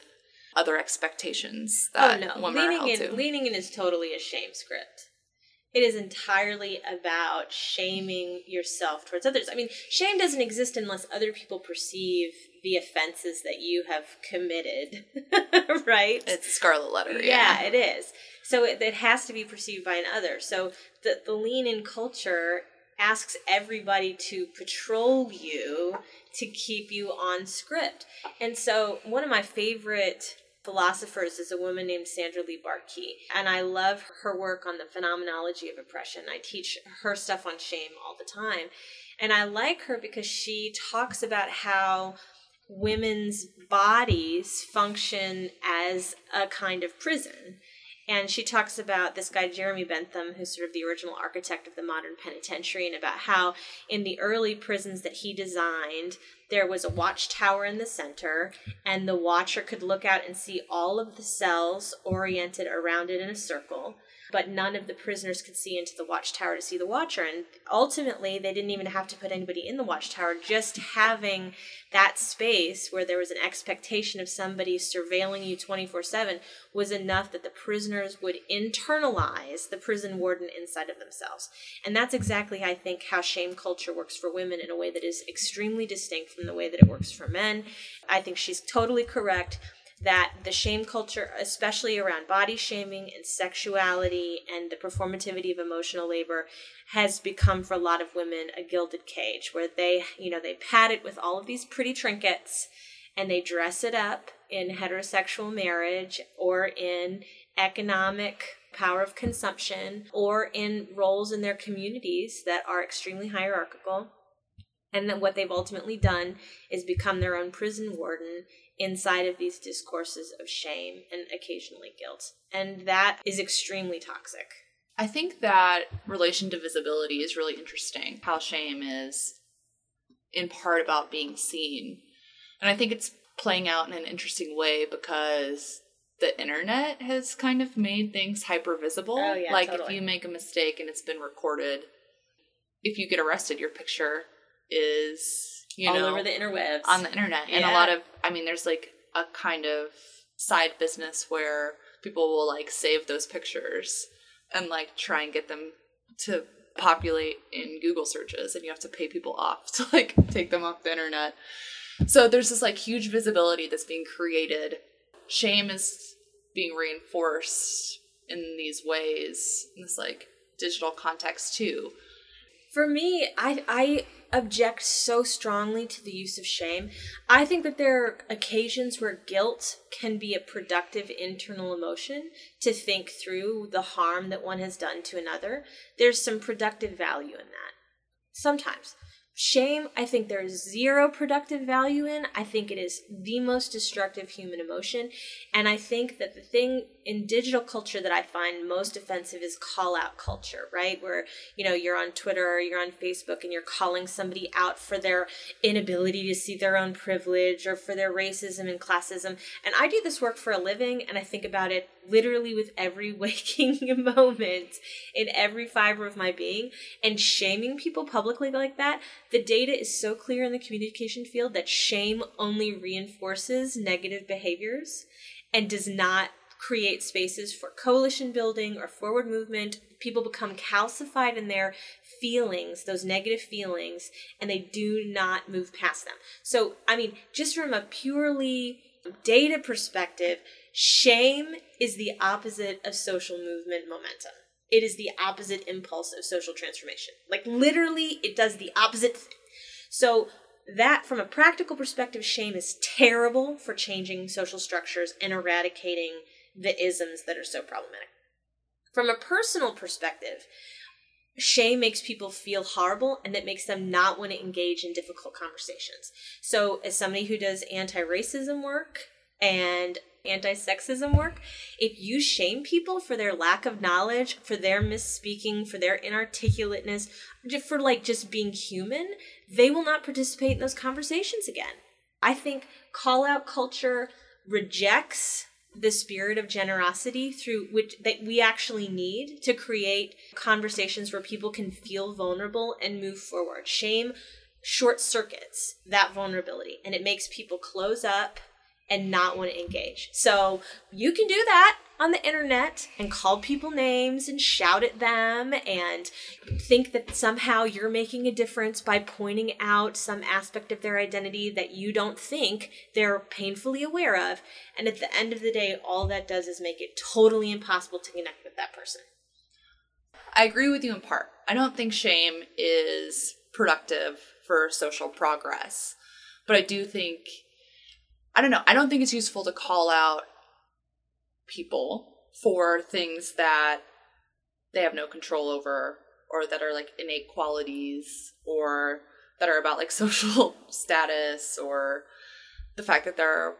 other 0.56 0.79
expectations 0.79 1.91
oh, 1.94 2.08
that 2.08 2.23
oh, 2.23 2.41
no. 2.41 2.47
women 2.47 2.62
leaning 2.62 2.69
are 2.69 2.79
held 2.79 2.88
in, 2.88 3.11
to. 3.11 3.17
Leaning 3.17 3.47
in 3.47 3.55
is 3.55 3.70
totally 3.70 4.14
a 4.14 4.19
shame 4.19 4.50
script. 4.52 5.06
It 5.73 5.85
is 5.85 5.94
entirely 5.94 6.81
about 6.81 7.52
shaming 7.52 8.43
yourself 8.47 9.05
towards 9.05 9.25
others. 9.25 9.49
I 9.50 9.55
mean, 9.55 9.69
shame 9.88 10.19
doesn't 10.19 10.41
exist 10.41 10.76
unless 10.76 11.06
other 11.14 11.32
people 11.32 11.61
perceive 11.61 12.32
the 12.64 12.76
offenses 12.76 13.43
that 13.44 13.61
you 13.61 13.85
have 13.88 14.05
committed, 14.29 15.05
right? 15.87 16.25
It's 16.26 16.49
a 16.49 16.50
scarlet 16.50 16.93
letter. 16.93 17.12
Yeah, 17.12 17.61
yeah 17.61 17.62
it 17.62 17.75
is. 17.75 18.12
So 18.43 18.64
it, 18.64 18.82
it 18.82 18.94
has 18.94 19.26
to 19.26 19.32
be 19.32 19.44
perceived 19.44 19.85
by 19.85 19.94
another. 19.94 20.41
So 20.41 20.73
the, 21.05 21.20
the 21.25 21.35
lean 21.35 21.69
in 21.69 21.85
culture 21.85 22.62
asks 22.99 23.37
everybody 23.49 24.12
to 24.12 24.47
patrol 24.47 25.32
you 25.32 25.97
to 26.35 26.47
keep 26.47 26.91
you 26.91 27.09
on 27.11 27.47
script. 27.47 28.06
And 28.41 28.56
so 28.56 28.99
one 29.05 29.25
of 29.25 29.31
my 29.31 29.43
favorite 29.43 30.37
philosophers 30.62 31.38
is 31.38 31.53
a 31.53 31.56
woman 31.56 31.87
named 31.87 32.06
Sandra 32.06 32.43
Lee 32.47 32.61
Bartky. 32.65 33.12
And 33.35 33.49
I 33.49 33.62
love 33.62 34.05
her 34.23 34.38
work 34.38 34.67
on 34.67 34.79
the 34.79 34.85
phenomenology 34.85 35.69
of 35.69 35.79
oppression. 35.79 36.23
I 36.31 36.38
teach 36.43 36.79
her 37.03 37.17
stuff 37.17 37.47
on 37.47 37.59
shame 37.59 37.91
all 38.06 38.17
the 38.19 38.31
time. 38.31 38.69
And 39.19 39.32
I 39.32 39.44
like 39.44 39.82
her 39.82 39.99
because 40.00 40.27
she 40.27 40.75
talks 40.91 41.23
about 41.23 41.49
how 41.49 42.15
women's 42.69 43.47
bodies 43.69 44.62
function 44.62 45.50
as 45.65 46.15
a 46.35 46.47
kind 46.47 46.85
of 46.85 46.99
prison. 47.00 47.59
And 48.11 48.29
she 48.29 48.43
talks 48.43 48.76
about 48.76 49.14
this 49.14 49.29
guy, 49.29 49.47
Jeremy 49.47 49.85
Bentham, 49.85 50.35
who's 50.37 50.57
sort 50.57 50.67
of 50.67 50.75
the 50.75 50.83
original 50.83 51.14
architect 51.14 51.69
of 51.69 51.76
the 51.76 51.83
modern 51.83 52.17
penitentiary, 52.21 52.88
and 52.88 52.97
about 52.97 53.19
how 53.19 53.55
in 53.88 54.02
the 54.02 54.19
early 54.19 54.57
prisons 54.57 55.02
that 55.02 55.19
he 55.19 55.33
designed, 55.33 56.19
there 56.50 56.67
was 56.67 56.85
a 56.85 56.90
watchtower 56.90 57.64
in 57.64 57.79
the 57.79 57.87
center, 57.87 58.52
and 58.85 59.07
the 59.07 59.14
watcher 59.14 59.62
could 59.62 59.85
look 59.85 60.05
out 60.05 60.26
and 60.26 60.37
see 60.37 60.62
all 60.69 60.99
of 60.99 61.14
the 61.14 61.23
cells 61.23 61.95
oriented 62.02 62.67
around 62.67 63.11
it 63.11 63.21
in 63.21 63.31
a 63.31 63.37
circle 63.37 63.95
but 64.32 64.49
none 64.49 64.76
of 64.76 64.87
the 64.87 64.94
prisoners 64.94 65.42
could 65.42 65.56
see 65.56 65.78
into 65.78 65.96
the 65.96 66.04
watchtower 66.04 66.56
to 66.56 66.62
see 66.62 66.78
the 66.78 66.87
watcher. 66.87 67.22
And 67.22 67.44
ultimately, 67.70 68.38
they 68.38 68.52
didn't 68.52 68.70
even 68.70 68.87
have 68.87 69.06
to 69.08 69.16
put 69.16 69.32
anybody 69.32 69.66
in 69.66 69.76
the 69.76 69.84
watchtower. 69.84 70.34
Just 70.34 70.76
having 70.76 71.54
that 71.92 72.18
space 72.18 72.88
where 72.90 73.04
there 73.04 73.18
was 73.18 73.30
an 73.30 73.37
expectation 73.44 74.20
of 74.20 74.28
somebody 74.28 74.78
surveilling 74.78 75.44
you 75.44 75.56
24 75.56 76.02
7 76.02 76.40
was 76.72 76.92
enough 76.92 77.32
that 77.32 77.42
the 77.42 77.50
prisoners 77.50 78.18
would 78.22 78.37
internalize 78.50 79.68
the 79.68 79.76
prison 79.76 80.18
warden 80.18 80.49
inside 80.56 80.88
of 80.88 80.99
themselves. 80.99 81.50
And 81.84 81.96
that's 81.96 82.14
exactly, 82.14 82.62
I 82.62 82.75
think, 82.75 83.04
how 83.10 83.20
shame 83.20 83.54
culture 83.54 83.92
works 83.92 84.16
for 84.16 84.32
women 84.32 84.60
in 84.60 84.70
a 84.70 84.76
way 84.76 84.90
that 84.90 85.04
is 85.04 85.25
extremely 85.28 85.87
distinct 85.87 86.30
from 86.30 86.46
the 86.46 86.54
way 86.54 86.68
that 86.68 86.80
it 86.80 86.88
works 86.88 87.10
for 87.10 87.26
men. 87.26 87.64
I 88.08 88.20
think 88.20 88.37
she's 88.37 88.60
totally 88.60 89.04
correct 89.04 89.58
that 90.02 90.33
the 90.45 90.52
shame 90.52 90.85
culture, 90.85 91.30
especially 91.38 91.99
around 91.99 92.26
body 92.26 92.57
shaming 92.57 93.11
and 93.14 93.26
sexuality 93.26 94.38
and 94.52 94.71
the 94.71 94.76
performativity 94.76 95.52
of 95.52 95.59
emotional 95.59 96.09
labor, 96.09 96.47
has 96.92 97.21
become 97.21 97.62
for 97.62 97.75
a 97.75 97.78
lot 97.78 98.00
of 98.00 98.14
women 98.14 98.49
a 98.57 98.62
gilded 98.62 99.04
cage 99.07 99.50
where 99.52 99.69
they, 99.76 100.04
you 100.19 100.30
know, 100.30 100.40
they 100.40 100.54
pad 100.54 100.90
it 100.90 101.04
with 101.04 101.19
all 101.19 101.38
of 101.38 101.47
these 101.47 101.64
pretty 101.64 101.92
trinkets 101.92 102.69
and 103.16 103.30
they 103.30 103.40
dress 103.40 103.85
it 103.85 103.95
up 103.95 104.30
in 104.49 104.76
heterosexual 104.76 105.52
marriage 105.52 106.21
or 106.38 106.66
in 106.66 107.23
economic 107.59 108.45
power 108.73 109.02
of 109.02 109.14
consumption 109.14 110.04
or 110.12 110.45
in 110.54 110.88
roles 110.95 111.33
in 111.33 111.42
their 111.42 111.54
communities 111.54 112.42
that 112.47 112.62
are 112.66 112.83
extremely 112.83 113.28
hierarchical. 113.28 114.09
And 114.92 115.09
then 115.09 115.20
what 115.20 115.35
they've 115.35 115.50
ultimately 115.50 115.97
done 115.97 116.37
is 116.70 116.85
become 116.85 117.20
their 117.20 117.37
own 117.37 117.50
prison 117.52 117.94
warden 117.97 118.44
inside 118.78 119.26
of 119.26 119.38
these 119.38 119.59
discourses 119.59 120.35
of 120.40 120.49
shame 120.49 121.02
and 121.12 121.26
occasionally 121.35 121.92
guilt. 121.99 122.32
And 122.52 122.87
that 122.87 123.20
is 123.25 123.38
extremely 123.38 124.00
toxic. 124.00 124.49
I 124.99 125.06
think 125.06 125.40
that 125.40 125.85
relation 126.06 126.50
to 126.50 126.61
visibility 126.61 127.16
is 127.16 127.37
really 127.37 127.54
interesting. 127.54 128.20
How 128.23 128.38
shame 128.38 128.82
is 128.82 129.35
in 130.32 130.49
part 130.49 130.82
about 130.82 131.11
being 131.11 131.37
seen. 131.37 131.99
And 132.61 132.68
I 132.70 132.76
think 132.76 132.92
it's 132.92 133.12
playing 133.38 133.68
out 133.68 133.88
in 133.88 133.94
an 133.94 134.04
interesting 134.04 134.56
way 134.56 134.87
because 134.90 135.80
the 136.20 136.38
internet 136.40 137.00
has 137.00 137.35
kind 137.35 137.62
of 137.62 137.76
made 137.76 138.12
things 138.12 138.44
hyper 138.44 138.76
visible. 138.76 139.18
Oh, 139.18 139.35
yeah, 139.35 139.52
like 139.52 139.70
totally. 139.70 139.94
if 139.94 139.94
you 139.94 140.02
make 140.02 140.25
a 140.25 140.28
mistake 140.28 140.78
and 140.78 140.88
it's 140.88 141.02
been 141.02 141.18
recorded, 141.18 141.80
if 142.82 142.99
you 142.99 143.09
get 143.09 143.20
arrested, 143.20 143.59
your 143.59 143.70
picture 143.70 144.25
is 144.71 145.67
you 145.77 145.89
all 145.89 145.95
know 145.95 146.09
over 146.09 146.23
the 146.23 146.31
interwebs. 146.31 146.83
on 146.87 147.03
the 147.03 147.11
internet, 147.11 147.49
and 147.50 147.65
a 147.65 147.73
lot 147.73 147.89
of 147.89 148.00
I 148.25 148.31
mean, 148.31 148.45
there's 148.45 148.67
like 148.67 148.93
a 149.15 149.25
kind 149.33 149.65
of 149.65 149.89
side 150.37 150.73
business 150.79 151.27
where 151.29 151.75
people 152.03 152.29
will 152.29 152.47
like 152.47 152.71
save 152.71 153.07
those 153.07 153.27
pictures 153.27 154.07
and 154.55 154.69
like 154.69 154.97
try 154.97 155.23
and 155.23 155.33
get 155.33 155.49
them 155.49 155.73
to 156.19 156.45
populate 156.77 157.37
in 157.53 157.81
Google 157.81 158.07
searches, 158.07 158.55
and 158.55 158.65
you 158.65 158.71
have 158.71 158.81
to 158.81 158.89
pay 158.89 159.09
people 159.09 159.35
off 159.35 159.73
to 159.75 159.87
like 159.93 160.15
take 160.31 160.50
them 160.50 160.65
off 160.65 160.83
the 160.83 160.93
internet. 160.93 161.35
So 162.07 162.29
there's 162.29 162.49
this 162.49 162.62
like 162.62 162.79
huge 162.79 163.11
visibility 163.11 163.69
that's 163.69 163.85
being 163.85 164.05
created. 164.05 164.77
Shame 165.27 165.71
is 165.71 166.15
being 166.55 166.75
reinforced 166.75 168.00
in 168.29 168.57
these 168.57 168.83
ways 168.85 169.67
in 169.77 169.83
this 169.83 169.99
like 169.99 170.29
digital 170.59 170.91
context 170.91 171.57
too. 171.57 171.93
For 172.73 172.87
me, 172.87 173.29
I 173.37 173.65
I 173.69 174.07
object 174.32 174.82
so 174.82 175.22
strongly 175.22 175.87
to 175.87 176.04
the 176.04 176.12
use 176.12 176.38
of 176.38 176.46
shame. 176.46 176.90
I 177.28 177.44
think 177.44 177.64
that 177.64 177.78
there 177.78 178.04
are 178.04 178.18
occasions 178.28 179.00
where 179.00 179.20
guilt 179.26 179.78
can 179.90 180.18
be 180.18 180.34
a 180.34 180.40
productive 180.40 181.10
internal 181.10 181.75
emotion 181.75 182.30
to 182.60 182.72
think 182.72 183.10
through 183.10 183.68
the 183.72 183.82
harm 183.82 184.28
that 184.30 184.44
one 184.44 184.58
has 184.60 184.76
done 184.76 185.02
to 185.04 185.18
another. 185.18 185.64
There's 185.99 186.22
some 186.22 186.40
productive 186.40 186.96
value 186.96 187.34
in 187.34 187.46
that. 187.46 187.75
Sometimes. 188.32 188.94
Shame, 189.34 189.88
I 189.96 190.04
think 190.04 190.28
there's 190.28 190.68
zero 190.68 191.08
productive 191.08 191.62
value 191.62 192.04
in. 192.04 192.26
I 192.34 192.44
think 192.44 192.70
it 192.70 192.78
is 192.78 193.02
the 193.10 193.40
most 193.40 193.72
destructive 193.72 194.28
human 194.28 194.60
emotion. 194.60 195.10
And 195.54 195.66
I 195.66 195.76
think 195.76 196.18
that 196.18 196.34
the 196.34 196.42
thing 196.42 196.84
in 197.06 197.26
digital 197.26 197.62
culture 197.62 198.00
that 198.02 198.12
I 198.12 198.22
find 198.22 198.68
most 198.68 198.96
offensive 198.96 199.40
is 199.40 199.56
call 199.56 199.96
out 199.96 200.18
culture, 200.18 200.68
right? 200.72 201.02
Where, 201.02 201.25
you 201.56 201.64
know, 201.64 201.72
you're 201.72 201.96
on 201.96 202.12
Twitter 202.12 202.46
or 202.46 202.60
you're 202.60 202.80
on 202.80 202.90
Facebook 202.90 203.42
and 203.42 203.52
you're 203.52 203.62
calling 203.62 204.06
somebody 204.06 204.50
out 204.54 204.78
for 204.78 204.99
their 204.99 205.26
inability 205.62 206.28
to 206.28 206.34
see 206.34 206.56
their 206.56 206.76
own 206.76 206.92
privilege 206.92 207.66
or 207.66 207.76
for 207.76 207.94
their 207.94 208.12
racism 208.12 208.68
and 208.68 208.78
classism. 208.78 209.38
And 209.64 209.75
I 209.78 209.88
do 209.88 210.00
this 210.04 210.20
work 210.20 210.37
for 210.37 210.52
a 210.52 210.58
living 210.58 211.02
and 211.08 211.16
I 211.16 211.22
think 211.22 211.44
about 211.44 211.72
it 211.72 211.88
literally 212.08 212.54
with 212.54 212.70
every 212.76 213.12
waking 213.20 213.78
moment 214.04 214.76
in 215.14 215.28
every 215.34 215.66
fiber 215.66 216.06
of 216.06 216.16
my 216.16 216.32
being. 216.32 216.70
And 217.02 217.18
shaming 217.18 217.78
people 217.78 218.04
publicly 218.04 218.50
like 218.50 218.76
that, 218.76 219.00
the 219.30 219.42
data 219.42 219.78
is 219.78 219.99
so 220.00 220.14
clear 220.14 220.44
in 220.44 220.52
the 220.52 220.58
communication 220.58 221.25
field 221.25 221.54
that 221.54 221.68
shame 221.68 222.22
only 222.38 222.75
reinforces 222.75 223.76
negative 223.76 224.26
behaviors 224.26 225.06
and 225.52 225.70
does 225.70 225.87
not 225.87 226.30
create 226.58 227.02
spaces 227.02 227.54
for 227.54 227.70
coalition 227.70 228.32
building 228.32 228.76
or 228.76 228.87
forward 228.87 229.26
movement. 229.26 229.80
People 229.99 230.22
become 230.22 230.54
calcified 230.54 231.37
in 231.37 231.49
their 231.49 231.75
feelings, 232.20 232.84
those 232.84 233.04
negative 233.04 233.40
feelings, 233.40 234.10
and 234.40 234.50
they 234.50 234.58
do 234.58 235.02
not 235.06 235.49
move 235.49 235.72
past 235.72 236.04
them. 236.04 236.14
So, 236.42 236.75
I 236.87 236.96
mean, 236.96 237.14
just 237.32 237.54
from 237.54 237.72
a 237.72 237.80
purely 237.80 238.80
data 239.25 239.58
perspective, 239.58 240.38
shame 240.72 241.54
is 241.80 241.96
the 241.96 242.12
opposite 242.20 242.80
of 242.84 242.94
social 242.94 243.38
movement 243.38 243.88
momentum. 243.88 244.32
It 244.71 244.83
is 244.83 244.97
the 244.97 245.11
opposite 245.23 245.67
impulse 245.67 246.15
of 246.17 246.25
social 246.25 246.55
transformation. 246.55 247.15
Like, 247.31 247.43
literally, 247.47 248.21
it 248.23 248.37
does 248.37 248.57
the 248.57 248.73
opposite 248.77 249.17
thing. 249.17 249.33
So, 249.89 250.29
that 250.77 251.05
from 251.05 251.19
a 251.19 251.25
practical 251.25 251.77
perspective, 251.77 252.25
shame 252.25 252.55
is 252.55 252.79
terrible 252.97 253.57
for 253.57 253.75
changing 253.75 254.29
social 254.29 254.59
structures 254.59 255.15
and 255.21 255.33
eradicating 255.33 256.21
the 256.57 256.81
isms 256.83 257.25
that 257.27 257.37
are 257.37 257.45
so 257.45 257.62
problematic. 257.62 258.09
From 258.93 259.09
a 259.09 259.15
personal 259.15 259.73
perspective, 259.73 260.47
shame 261.37 261.81
makes 261.81 262.03
people 262.03 262.31
feel 262.31 262.62
horrible 262.62 263.21
and 263.25 263.35
that 263.35 263.45
makes 263.45 263.65
them 263.65 263.91
not 263.91 264.19
want 264.19 264.33
to 264.33 264.41
engage 264.41 264.85
in 264.85 264.93
difficult 264.93 265.35
conversations. 265.35 266.12
So, 266.43 266.81
as 266.85 266.97
somebody 266.97 267.25
who 267.25 267.39
does 267.39 267.65
anti 267.73 268.00
racism 268.00 268.62
work 268.62 269.00
and 269.41 269.99
anti 270.25 270.53
sexism 270.53 271.17
work, 271.17 271.41
if 271.79 271.99
you 271.99 272.21
shame 272.21 272.62
people 272.62 273.00
for 273.00 273.17
their 273.17 273.33
lack 273.33 273.67
of 273.67 273.81
knowledge, 273.81 274.39
for 274.43 274.57
their 274.57 274.83
misspeaking, 274.83 275.67
for 275.67 275.79
their 275.79 275.99
inarticulateness, 275.99 277.09
for 277.67 277.81
like 277.81 278.05
just 278.05 278.31
being 278.31 278.53
human, 278.53 279.15
they 279.50 279.71
will 279.71 279.85
not 279.85 280.05
participate 280.05 280.53
in 280.53 280.59
those 280.59 280.75
conversations 280.75 281.49
again. 281.49 281.75
I 282.23 282.35
think 282.35 282.67
call 282.93 283.25
out 283.25 283.47
culture 283.47 284.11
rejects 284.47 285.47
the 285.75 285.91
spirit 285.91 286.37
of 286.37 286.49
generosity 286.49 287.31
through 287.33 287.69
which 287.71 287.97
that 288.03 288.23
we 288.25 288.41
actually 288.41 288.89
need 288.89 289.41
to 289.43 289.55
create 289.55 290.15
conversations 290.35 291.12
where 291.12 291.23
people 291.23 291.50
can 291.50 291.71
feel 291.71 292.15
vulnerable 292.15 292.75
and 292.83 293.00
move 293.00 293.19
forward. 293.19 293.69
Shame 293.69 294.12
short 294.62 295.00
circuits 295.00 295.77
that 295.87 296.12
vulnerability 296.12 296.79
and 296.85 296.95
it 296.95 297.03
makes 297.03 297.29
people 297.29 297.57
close 297.57 298.05
up 298.05 298.41
and 298.90 299.11
not 299.11 299.38
want 299.38 299.50
to 299.50 299.61
engage. 299.61 300.11
So 300.12 300.61
you 300.90 301.12
can 301.12 301.28
do 301.28 301.42
that 301.47 301.78
on 302.00 302.11
the 302.11 302.26
internet 302.26 302.88
and 302.99 303.11
call 303.11 303.38
people 303.38 303.70
names 303.70 304.26
and 304.26 304.40
shout 304.40 304.82
at 304.82 304.99
them 304.99 305.54
and 305.66 306.11
think 306.59 306.92
that 306.92 307.14
somehow 307.14 307.64
you're 307.64 307.90
making 307.90 308.26
a 308.26 308.32
difference 308.32 308.80
by 308.80 308.99
pointing 308.99 309.52
out 309.61 309.97
some 309.97 310.23
aspect 310.23 310.73
of 310.73 310.80
their 310.80 310.99
identity 310.99 311.50
that 311.50 311.73
you 311.73 311.92
don't 311.92 312.18
think 312.18 312.70
they're 312.94 313.20
painfully 313.20 313.82
aware 313.82 314.16
of. 314.32 314.40
And 314.78 314.88
at 314.88 314.99
the 314.99 315.14
end 315.14 315.32
of 315.32 315.40
the 315.40 315.52
day, 315.52 315.76
all 315.87 316.06
that 316.09 316.26
does 316.26 316.47
is 316.47 316.61
make 316.61 316.80
it 316.80 316.99
totally 317.14 317.52
impossible 317.52 317.99
to 318.00 318.11
connect 318.11 318.44
with 318.44 318.56
that 318.56 318.73
person. 318.73 319.02
I 320.35 320.44
agree 320.44 320.68
with 320.68 320.82
you 320.82 320.94
in 320.94 321.00
part. 321.02 321.26
I 321.47 321.54
don't 321.54 321.76
think 321.76 321.92
shame 321.92 322.44
is 322.56 323.35
productive 323.52 324.20
for 324.47 324.68
social 324.70 325.09
progress, 325.09 325.97
but 326.47 326.56
I 326.56 326.62
do 326.62 326.85
think, 326.85 327.20
I 328.40 328.42
don't 328.42 328.52
know, 328.52 328.62
I 328.66 328.73
don't 328.73 328.88
think 328.88 329.02
it's 329.02 329.12
useful 329.12 329.44
to 329.44 329.52
call 329.52 329.90
out 329.90 330.23
people 331.47 332.14
for 332.42 332.80
things 332.80 333.35
that 333.37 333.82
they 334.73 334.80
have 334.80 334.94
no 334.94 335.06
control 335.06 335.50
over 335.50 335.99
or 336.30 336.47
that 336.47 336.62
are 336.62 336.73
like 336.73 336.88
innate 336.99 337.28
qualities 337.28 338.32
or 338.47 339.00
that 339.40 339.50
are 339.50 339.59
about 339.59 339.76
like 339.76 339.90
social 340.04 340.54
status 340.70 341.59
or 341.62 342.04
the 342.76 342.82
fact 342.82 343.04
that 343.04 343.18
they're 343.18 343.56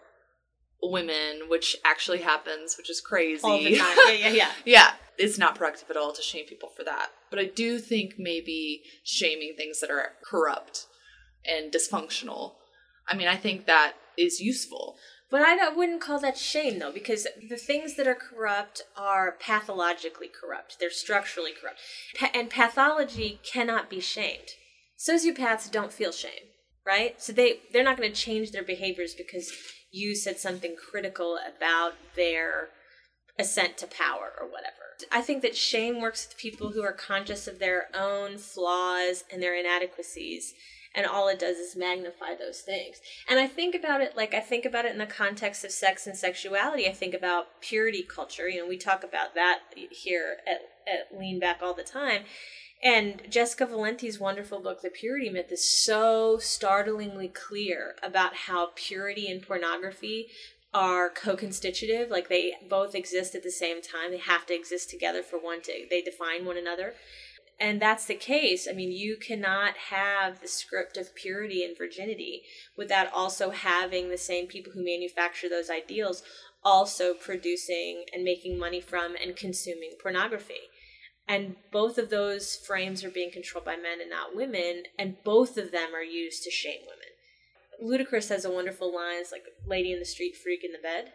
women, 0.83 1.43
which 1.51 1.77
actually 1.85 2.23
happens, 2.23 2.79
which 2.79 2.89
is 2.89 3.03
crazy. 3.03 3.43
All 3.45 3.59
the 3.59 3.77
time. 3.77 3.97
Yeah, 4.07 4.13
yeah, 4.13 4.29
yeah. 4.31 4.51
Yeah, 4.65 4.91
it's 5.19 5.37
not 5.37 5.57
productive 5.57 5.91
at 5.91 5.99
all 5.99 6.15
to 6.15 6.23
shame 6.23 6.47
people 6.47 6.71
for 6.75 6.85
that. 6.85 7.11
But 7.29 7.39
I 7.39 7.45
do 7.45 7.79
think 7.79 8.15
maybe 8.17 8.81
shaming 9.05 9.57
things 9.59 9.81
that 9.81 9.91
are 9.91 10.13
corrupt 10.25 10.87
and 11.45 11.71
dysfunctional. 11.71 12.53
I 13.07 13.15
mean, 13.15 13.29
I 13.29 13.37
think 13.37 13.67
that 13.67 13.93
is 14.21 14.41
useful. 14.41 14.97
But 15.31 15.43
I 15.43 15.69
wouldn't 15.69 16.01
call 16.01 16.19
that 16.21 16.37
shame 16.37 16.79
though, 16.79 16.93
because 16.93 17.27
the 17.49 17.57
things 17.57 17.95
that 17.97 18.09
are 18.09 18.17
corrupt 18.17 18.83
are 18.97 19.37
pathologically 19.41 20.29
corrupt. 20.29 20.79
They're 20.81 20.91
structurally 20.91 21.53
corrupt. 21.53 21.79
Pa- 22.19 22.31
and 22.35 22.51
pathology 22.51 23.41
cannot 23.45 23.89
be 23.89 24.01
shamed. 24.01 24.51
Sociopaths 24.99 25.71
don't 25.71 25.93
feel 25.93 26.13
shame, 26.13 26.51
right? 26.85 27.21
So 27.23 27.33
they, 27.33 27.61
they're 27.73 27.85
not 27.85 27.97
going 27.97 28.13
to 28.13 28.21
change 28.21 28.51
their 28.51 28.65
behaviors 28.65 29.15
because 29.15 29.53
you 29.93 30.17
said 30.17 30.39
something 30.39 30.75
critical 30.77 31.39
about 31.57 31.95
their 32.17 32.71
ascent 33.39 33.79
to 33.79 33.87
power 33.87 34.33
or 34.39 34.47
whatever. 34.47 34.75
I 35.11 35.23
think 35.23 35.43
that 35.43 35.57
shame 35.57 36.01
works 36.01 36.27
with 36.29 36.39
people 36.39 36.73
who 36.73 36.83
are 36.83 36.93
conscious 36.93 37.49
of 37.49 37.59
their 37.59 37.89
own 37.95 38.37
flaws 38.37 39.25
and 39.33 39.43
their 39.43 39.55
inadequacies 39.55 40.53
and 40.95 41.07
all 41.07 41.29
it 41.29 41.39
does 41.39 41.57
is 41.57 41.77
magnify 41.77 42.35
those 42.39 42.61
things. 42.61 43.01
And 43.29 43.39
I 43.39 43.47
think 43.47 43.75
about 43.75 44.01
it 44.01 44.17
like 44.17 44.35
I 44.35 44.41
think 44.41 44.65
about 44.65 44.85
it 44.85 44.93
in 44.93 44.99
the 44.99 45.07
context 45.07 45.65
of 45.65 45.71
sex 45.71 46.07
and 46.07 46.17
sexuality. 46.17 46.89
I 46.89 46.93
think 46.93 47.15
about 47.15 47.61
purity 47.61 48.03
culture. 48.03 48.49
You 48.49 48.63
know, 48.63 48.69
we 48.69 48.77
talk 48.77 49.05
about 49.05 49.35
that 49.35 49.61
here 49.91 50.39
at, 50.47 50.61
at 50.87 51.19
Lean 51.19 51.39
Back 51.39 51.61
all 51.63 51.75
the 51.75 51.83
time. 51.83 52.23
And 52.83 53.23
Jessica 53.29 53.67
Valenti's 53.67 54.19
wonderful 54.19 54.59
book, 54.61 54.81
The 54.81 54.89
Purity 54.89 55.29
Myth, 55.29 55.53
is 55.53 55.85
so 55.85 56.39
startlingly 56.39 57.29
clear 57.29 57.95
about 58.03 58.35
how 58.35 58.71
purity 58.75 59.31
and 59.31 59.47
pornography 59.47 60.29
are 60.73 61.11
co-constitutive 61.11 62.11
like 62.11 62.29
they 62.29 62.53
both 62.69 62.95
exist 62.95 63.35
at 63.35 63.43
the 63.43 63.51
same 63.51 63.83
time 63.83 64.13
they 64.13 64.19
have 64.19 64.47
to 64.47 64.55
exist 64.55 64.89
together 64.89 65.21
for 65.21 65.37
one 65.37 65.61
to 65.61 65.73
they 65.91 66.01
define 66.01 66.45
one 66.45 66.57
another 66.57 66.95
and 67.61 67.81
that's 67.81 68.07
the 68.07 68.15
case. 68.15 68.67
I 68.69 68.73
mean 68.73 68.91
you 68.91 69.17
cannot 69.17 69.77
have 69.91 70.41
the 70.41 70.49
script 70.49 70.97
of 70.97 71.15
purity 71.15 71.63
and 71.63 71.77
virginity 71.77 72.43
without 72.77 73.13
also 73.13 73.51
having 73.51 74.09
the 74.09 74.19
same 74.19 74.47
people 74.47 74.73
who 74.73 74.85
manufacture 74.85 75.49
those 75.49 75.71
ideals 75.71 76.23
also 76.65 77.15
producing 77.15 78.05
and 78.13 78.25
making 78.25 78.59
money 78.59 78.81
from 78.81 79.15
and 79.17 79.37
consuming 79.37 79.93
pornography. 80.03 80.69
And 81.29 81.57
both 81.71 81.97
of 81.97 82.11
those 82.11 82.57
frames 82.57 83.05
are 83.05 83.11
being 83.11 83.31
controlled 83.31 83.65
by 83.65 83.77
men 83.77 84.01
and 84.01 84.11
not 84.11 84.35
women 84.35 84.85
and 84.99 85.23
both 85.23 85.57
of 85.57 85.71
them 85.71 85.95
are 85.95 86.03
used 86.03 86.43
to 86.45 86.51
shame 86.51 86.81
women. 86.83 87.11
Ludacris 87.83 88.29
has 88.29 88.45
a 88.45 88.51
wonderful 88.51 88.95
line, 88.95 89.21
it's 89.21 89.33
like 89.33 89.45
lady 89.67 89.93
in 89.93 89.99
the 89.99 90.05
street, 90.05 90.37
freak 90.37 90.65
in 90.65 90.73
the 90.73 90.79
bed. 90.79 91.13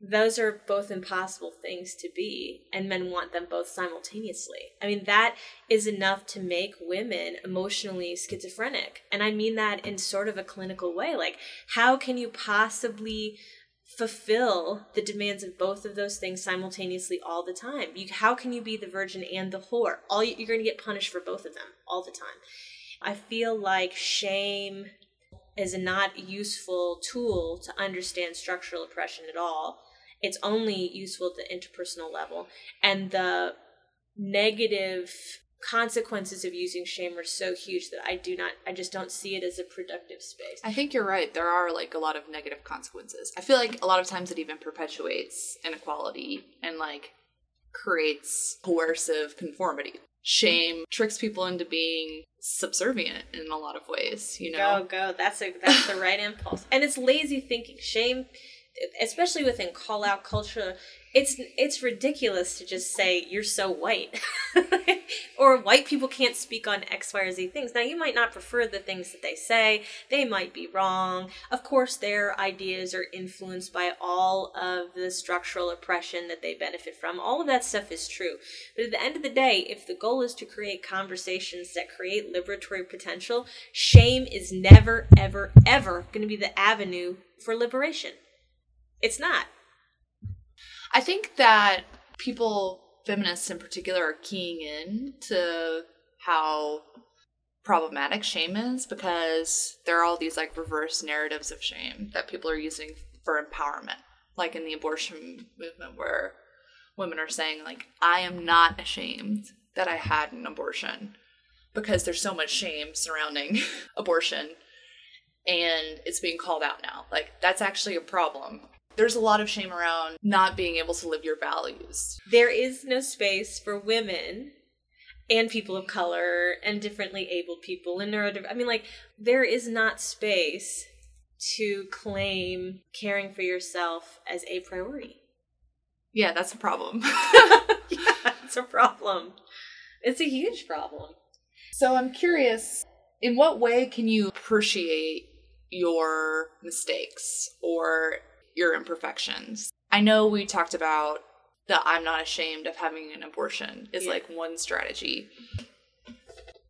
Those 0.00 0.38
are 0.38 0.60
both 0.66 0.90
impossible 0.90 1.52
things 1.62 1.94
to 1.96 2.10
be, 2.14 2.64
and 2.72 2.88
men 2.88 3.10
want 3.10 3.32
them 3.32 3.46
both 3.48 3.68
simultaneously. 3.68 4.58
I 4.82 4.86
mean, 4.86 5.04
that 5.04 5.36
is 5.70 5.86
enough 5.86 6.26
to 6.26 6.40
make 6.40 6.74
women 6.80 7.36
emotionally 7.42 8.14
schizophrenic. 8.16 9.02
And 9.10 9.22
I 9.22 9.30
mean 9.30 9.54
that 9.54 9.86
in 9.86 9.96
sort 9.96 10.28
of 10.28 10.36
a 10.36 10.44
clinical 10.44 10.94
way. 10.94 11.16
Like, 11.16 11.38
how 11.74 11.96
can 11.96 12.18
you 12.18 12.28
possibly 12.28 13.38
fulfill 13.96 14.86
the 14.94 15.02
demands 15.02 15.42
of 15.42 15.58
both 15.58 15.84
of 15.84 15.94
those 15.94 16.18
things 16.18 16.42
simultaneously 16.42 17.20
all 17.24 17.44
the 17.44 17.52
time. 17.52 17.88
You, 17.94 18.08
how 18.10 18.34
can 18.34 18.52
you 18.52 18.60
be 18.60 18.76
the 18.76 18.86
virgin 18.86 19.24
and 19.24 19.52
the 19.52 19.60
whore? 19.60 19.98
All 20.10 20.24
you, 20.24 20.34
you're 20.36 20.48
going 20.48 20.60
to 20.60 20.64
get 20.64 20.82
punished 20.82 21.12
for 21.12 21.20
both 21.20 21.44
of 21.44 21.54
them 21.54 21.66
all 21.86 22.02
the 22.02 22.10
time. 22.10 22.36
I 23.02 23.14
feel 23.14 23.58
like 23.58 23.92
shame 23.92 24.86
is 25.56 25.74
a 25.74 25.78
not 25.78 26.16
a 26.16 26.20
useful 26.20 27.00
tool 27.12 27.60
to 27.64 27.82
understand 27.82 28.36
structural 28.36 28.84
oppression 28.84 29.26
at 29.30 29.38
all. 29.38 29.80
It's 30.24 30.38
only 30.42 30.90
useful 30.92 31.28
at 31.28 31.36
the 31.36 31.54
interpersonal 31.54 32.12
level, 32.12 32.48
and 32.82 33.10
the 33.10 33.54
negative 34.16 35.12
consequences 35.70 36.44
of 36.44 36.52
using 36.52 36.84
shame 36.84 37.18
are 37.18 37.24
so 37.24 37.54
huge 37.54 37.90
that 37.90 38.00
I 38.06 38.16
do 38.16 38.36
not 38.36 38.52
I 38.66 38.72
just 38.72 38.92
don't 38.92 39.10
see 39.10 39.34
it 39.34 39.42
as 39.42 39.58
a 39.58 39.64
productive 39.64 40.20
space. 40.20 40.60
I 40.62 40.72
think 40.72 40.92
you're 40.92 41.06
right. 41.06 41.32
There 41.32 41.48
are 41.48 41.72
like 41.72 41.94
a 41.94 41.98
lot 41.98 42.16
of 42.16 42.28
negative 42.30 42.64
consequences. 42.64 43.32
I 43.36 43.40
feel 43.40 43.56
like 43.56 43.82
a 43.82 43.86
lot 43.86 44.00
of 44.00 44.06
times 44.06 44.30
it 44.30 44.38
even 44.38 44.58
perpetuates 44.58 45.56
inequality 45.64 46.44
and 46.62 46.78
like 46.78 47.12
creates 47.72 48.58
coercive 48.62 49.36
conformity. 49.36 49.94
Shame 50.22 50.84
tricks 50.90 51.18
people 51.18 51.44
into 51.46 51.64
being 51.66 52.22
subservient 52.40 53.24
in 53.32 53.50
a 53.50 53.56
lot 53.56 53.76
of 53.76 53.82
ways, 53.88 54.38
you 54.40 54.52
know. 54.52 54.80
Go 54.80 55.12
go. 55.12 55.14
That's 55.16 55.40
a 55.42 55.54
that's 55.62 55.86
the 55.86 55.96
right 55.96 56.20
impulse. 56.20 56.64
And 56.72 56.84
it's 56.84 56.98
lazy 56.98 57.40
thinking. 57.40 57.76
Shame 57.80 58.26
especially 59.00 59.44
within 59.44 59.72
call 59.72 60.04
out 60.04 60.24
culture 60.24 60.76
it's 61.14 61.36
it's 61.56 61.82
ridiculous 61.82 62.58
to 62.58 62.66
just 62.66 62.92
say 62.92 63.24
you're 63.30 63.44
so 63.44 63.70
white 63.70 64.20
or 65.38 65.56
white 65.56 65.86
people 65.86 66.08
can't 66.08 66.34
speak 66.34 66.66
on 66.66 66.82
x 66.90 67.14
y 67.14 67.20
or 67.20 67.30
z 67.30 67.46
things. 67.46 67.72
Now 67.72 67.82
you 67.82 67.96
might 67.96 68.16
not 68.16 68.32
prefer 68.32 68.66
the 68.66 68.80
things 68.80 69.12
that 69.12 69.22
they 69.22 69.36
say. 69.36 69.84
They 70.10 70.24
might 70.24 70.52
be 70.52 70.66
wrong. 70.66 71.30
Of 71.52 71.62
course 71.62 71.96
their 71.96 72.38
ideas 72.38 72.94
are 72.94 73.06
influenced 73.12 73.72
by 73.72 73.92
all 74.00 74.52
of 74.60 74.94
the 74.94 75.10
structural 75.10 75.70
oppression 75.70 76.26
that 76.28 76.42
they 76.42 76.54
benefit 76.54 76.96
from. 76.96 77.20
All 77.20 77.40
of 77.40 77.46
that 77.46 77.64
stuff 77.64 77.92
is 77.92 78.08
true. 78.08 78.36
But 78.74 78.86
at 78.86 78.90
the 78.90 79.02
end 79.02 79.14
of 79.14 79.22
the 79.22 79.30
day 79.30 79.64
if 79.68 79.86
the 79.86 79.94
goal 79.94 80.20
is 80.20 80.34
to 80.34 80.44
create 80.44 80.86
conversations 80.86 81.74
that 81.74 81.94
create 81.96 82.34
liberatory 82.34 82.88
potential 82.88 83.46
shame 83.70 84.26
is 84.30 84.50
never 84.50 85.06
ever 85.16 85.52
ever 85.64 86.06
going 86.10 86.22
to 86.22 86.28
be 86.28 86.36
the 86.36 86.58
avenue 86.58 87.16
for 87.38 87.54
liberation 87.54 88.12
it's 89.04 89.20
not 89.20 89.46
I 90.94 91.00
think 91.00 91.34
that 91.36 91.82
people, 92.18 92.80
feminists 93.04 93.50
in 93.50 93.58
particular, 93.58 94.04
are 94.04 94.16
keying 94.22 94.60
in 94.60 95.14
to 95.22 95.82
how 96.24 96.82
problematic 97.64 98.22
shame 98.22 98.56
is 98.56 98.86
because 98.86 99.76
there 99.86 100.00
are 100.00 100.04
all 100.04 100.16
these 100.16 100.36
like 100.36 100.56
reverse 100.56 101.02
narratives 101.02 101.50
of 101.50 101.62
shame 101.62 102.10
that 102.14 102.28
people 102.28 102.48
are 102.48 102.56
using 102.56 102.92
for 103.24 103.42
empowerment. 103.42 103.98
Like 104.36 104.54
in 104.54 104.64
the 104.64 104.72
abortion 104.72 105.46
movement, 105.58 105.96
where 105.96 106.34
women 106.96 107.18
are 107.18 107.28
saying, 107.28 107.64
like, 107.64 107.86
I 108.00 108.20
am 108.20 108.44
not 108.44 108.80
ashamed 108.80 109.46
that 109.74 109.88
I 109.88 109.96
had 109.96 110.32
an 110.32 110.46
abortion 110.46 111.16
because 111.72 112.04
there's 112.04 112.20
so 112.20 112.34
much 112.34 112.50
shame 112.50 112.94
surrounding 112.94 113.58
abortion 113.96 114.50
and 115.46 116.00
it's 116.06 116.20
being 116.20 116.38
called 116.38 116.62
out 116.62 116.82
now. 116.82 117.06
Like, 117.10 117.32
that's 117.42 117.60
actually 117.60 117.96
a 117.96 118.00
problem 118.00 118.62
there's 118.96 119.16
a 119.16 119.20
lot 119.20 119.40
of 119.40 119.48
shame 119.48 119.72
around 119.72 120.16
not 120.22 120.56
being 120.56 120.76
able 120.76 120.94
to 120.94 121.08
live 121.08 121.24
your 121.24 121.38
values. 121.38 122.18
There 122.30 122.50
is 122.50 122.84
no 122.84 123.00
space 123.00 123.58
for 123.58 123.78
women 123.78 124.52
and 125.30 125.50
people 125.50 125.76
of 125.76 125.86
color 125.86 126.54
and 126.62 126.80
differently 126.80 127.28
abled 127.30 127.62
people 127.62 128.00
and 128.00 128.12
neurodiverse. 128.12 128.50
I 128.50 128.54
mean, 128.54 128.66
like, 128.66 128.84
there 129.18 129.44
is 129.44 129.68
not 129.68 130.00
space 130.00 130.84
to 131.56 131.84
claim 131.90 132.80
caring 132.98 133.32
for 133.32 133.42
yourself 133.42 134.20
as 134.30 134.44
a 134.48 134.60
priority. 134.60 135.16
Yeah, 136.12 136.32
that's 136.32 136.54
a 136.54 136.58
problem. 136.58 137.00
yeah, 137.88 138.32
it's 138.44 138.56
a 138.56 138.62
problem. 138.62 139.32
It's 140.02 140.20
a 140.20 140.28
huge 140.28 140.66
problem. 140.66 141.10
So 141.72 141.96
I'm 141.96 142.12
curious 142.12 142.84
in 143.20 143.36
what 143.36 143.58
way 143.58 143.86
can 143.86 144.06
you 144.06 144.28
appreciate 144.28 145.28
your 145.70 146.50
mistakes 146.62 147.48
or 147.62 148.18
your 148.54 148.74
imperfections. 148.74 149.70
I 149.90 150.00
know 150.00 150.26
we 150.26 150.46
talked 150.46 150.74
about 150.74 151.20
that 151.68 151.82
I'm 151.84 152.04
not 152.04 152.22
ashamed 152.22 152.66
of 152.66 152.76
having 152.76 153.10
an 153.14 153.22
abortion 153.22 153.88
is 153.92 154.04
yeah. 154.04 154.10
like 154.10 154.26
one 154.28 154.58
strategy. 154.58 155.28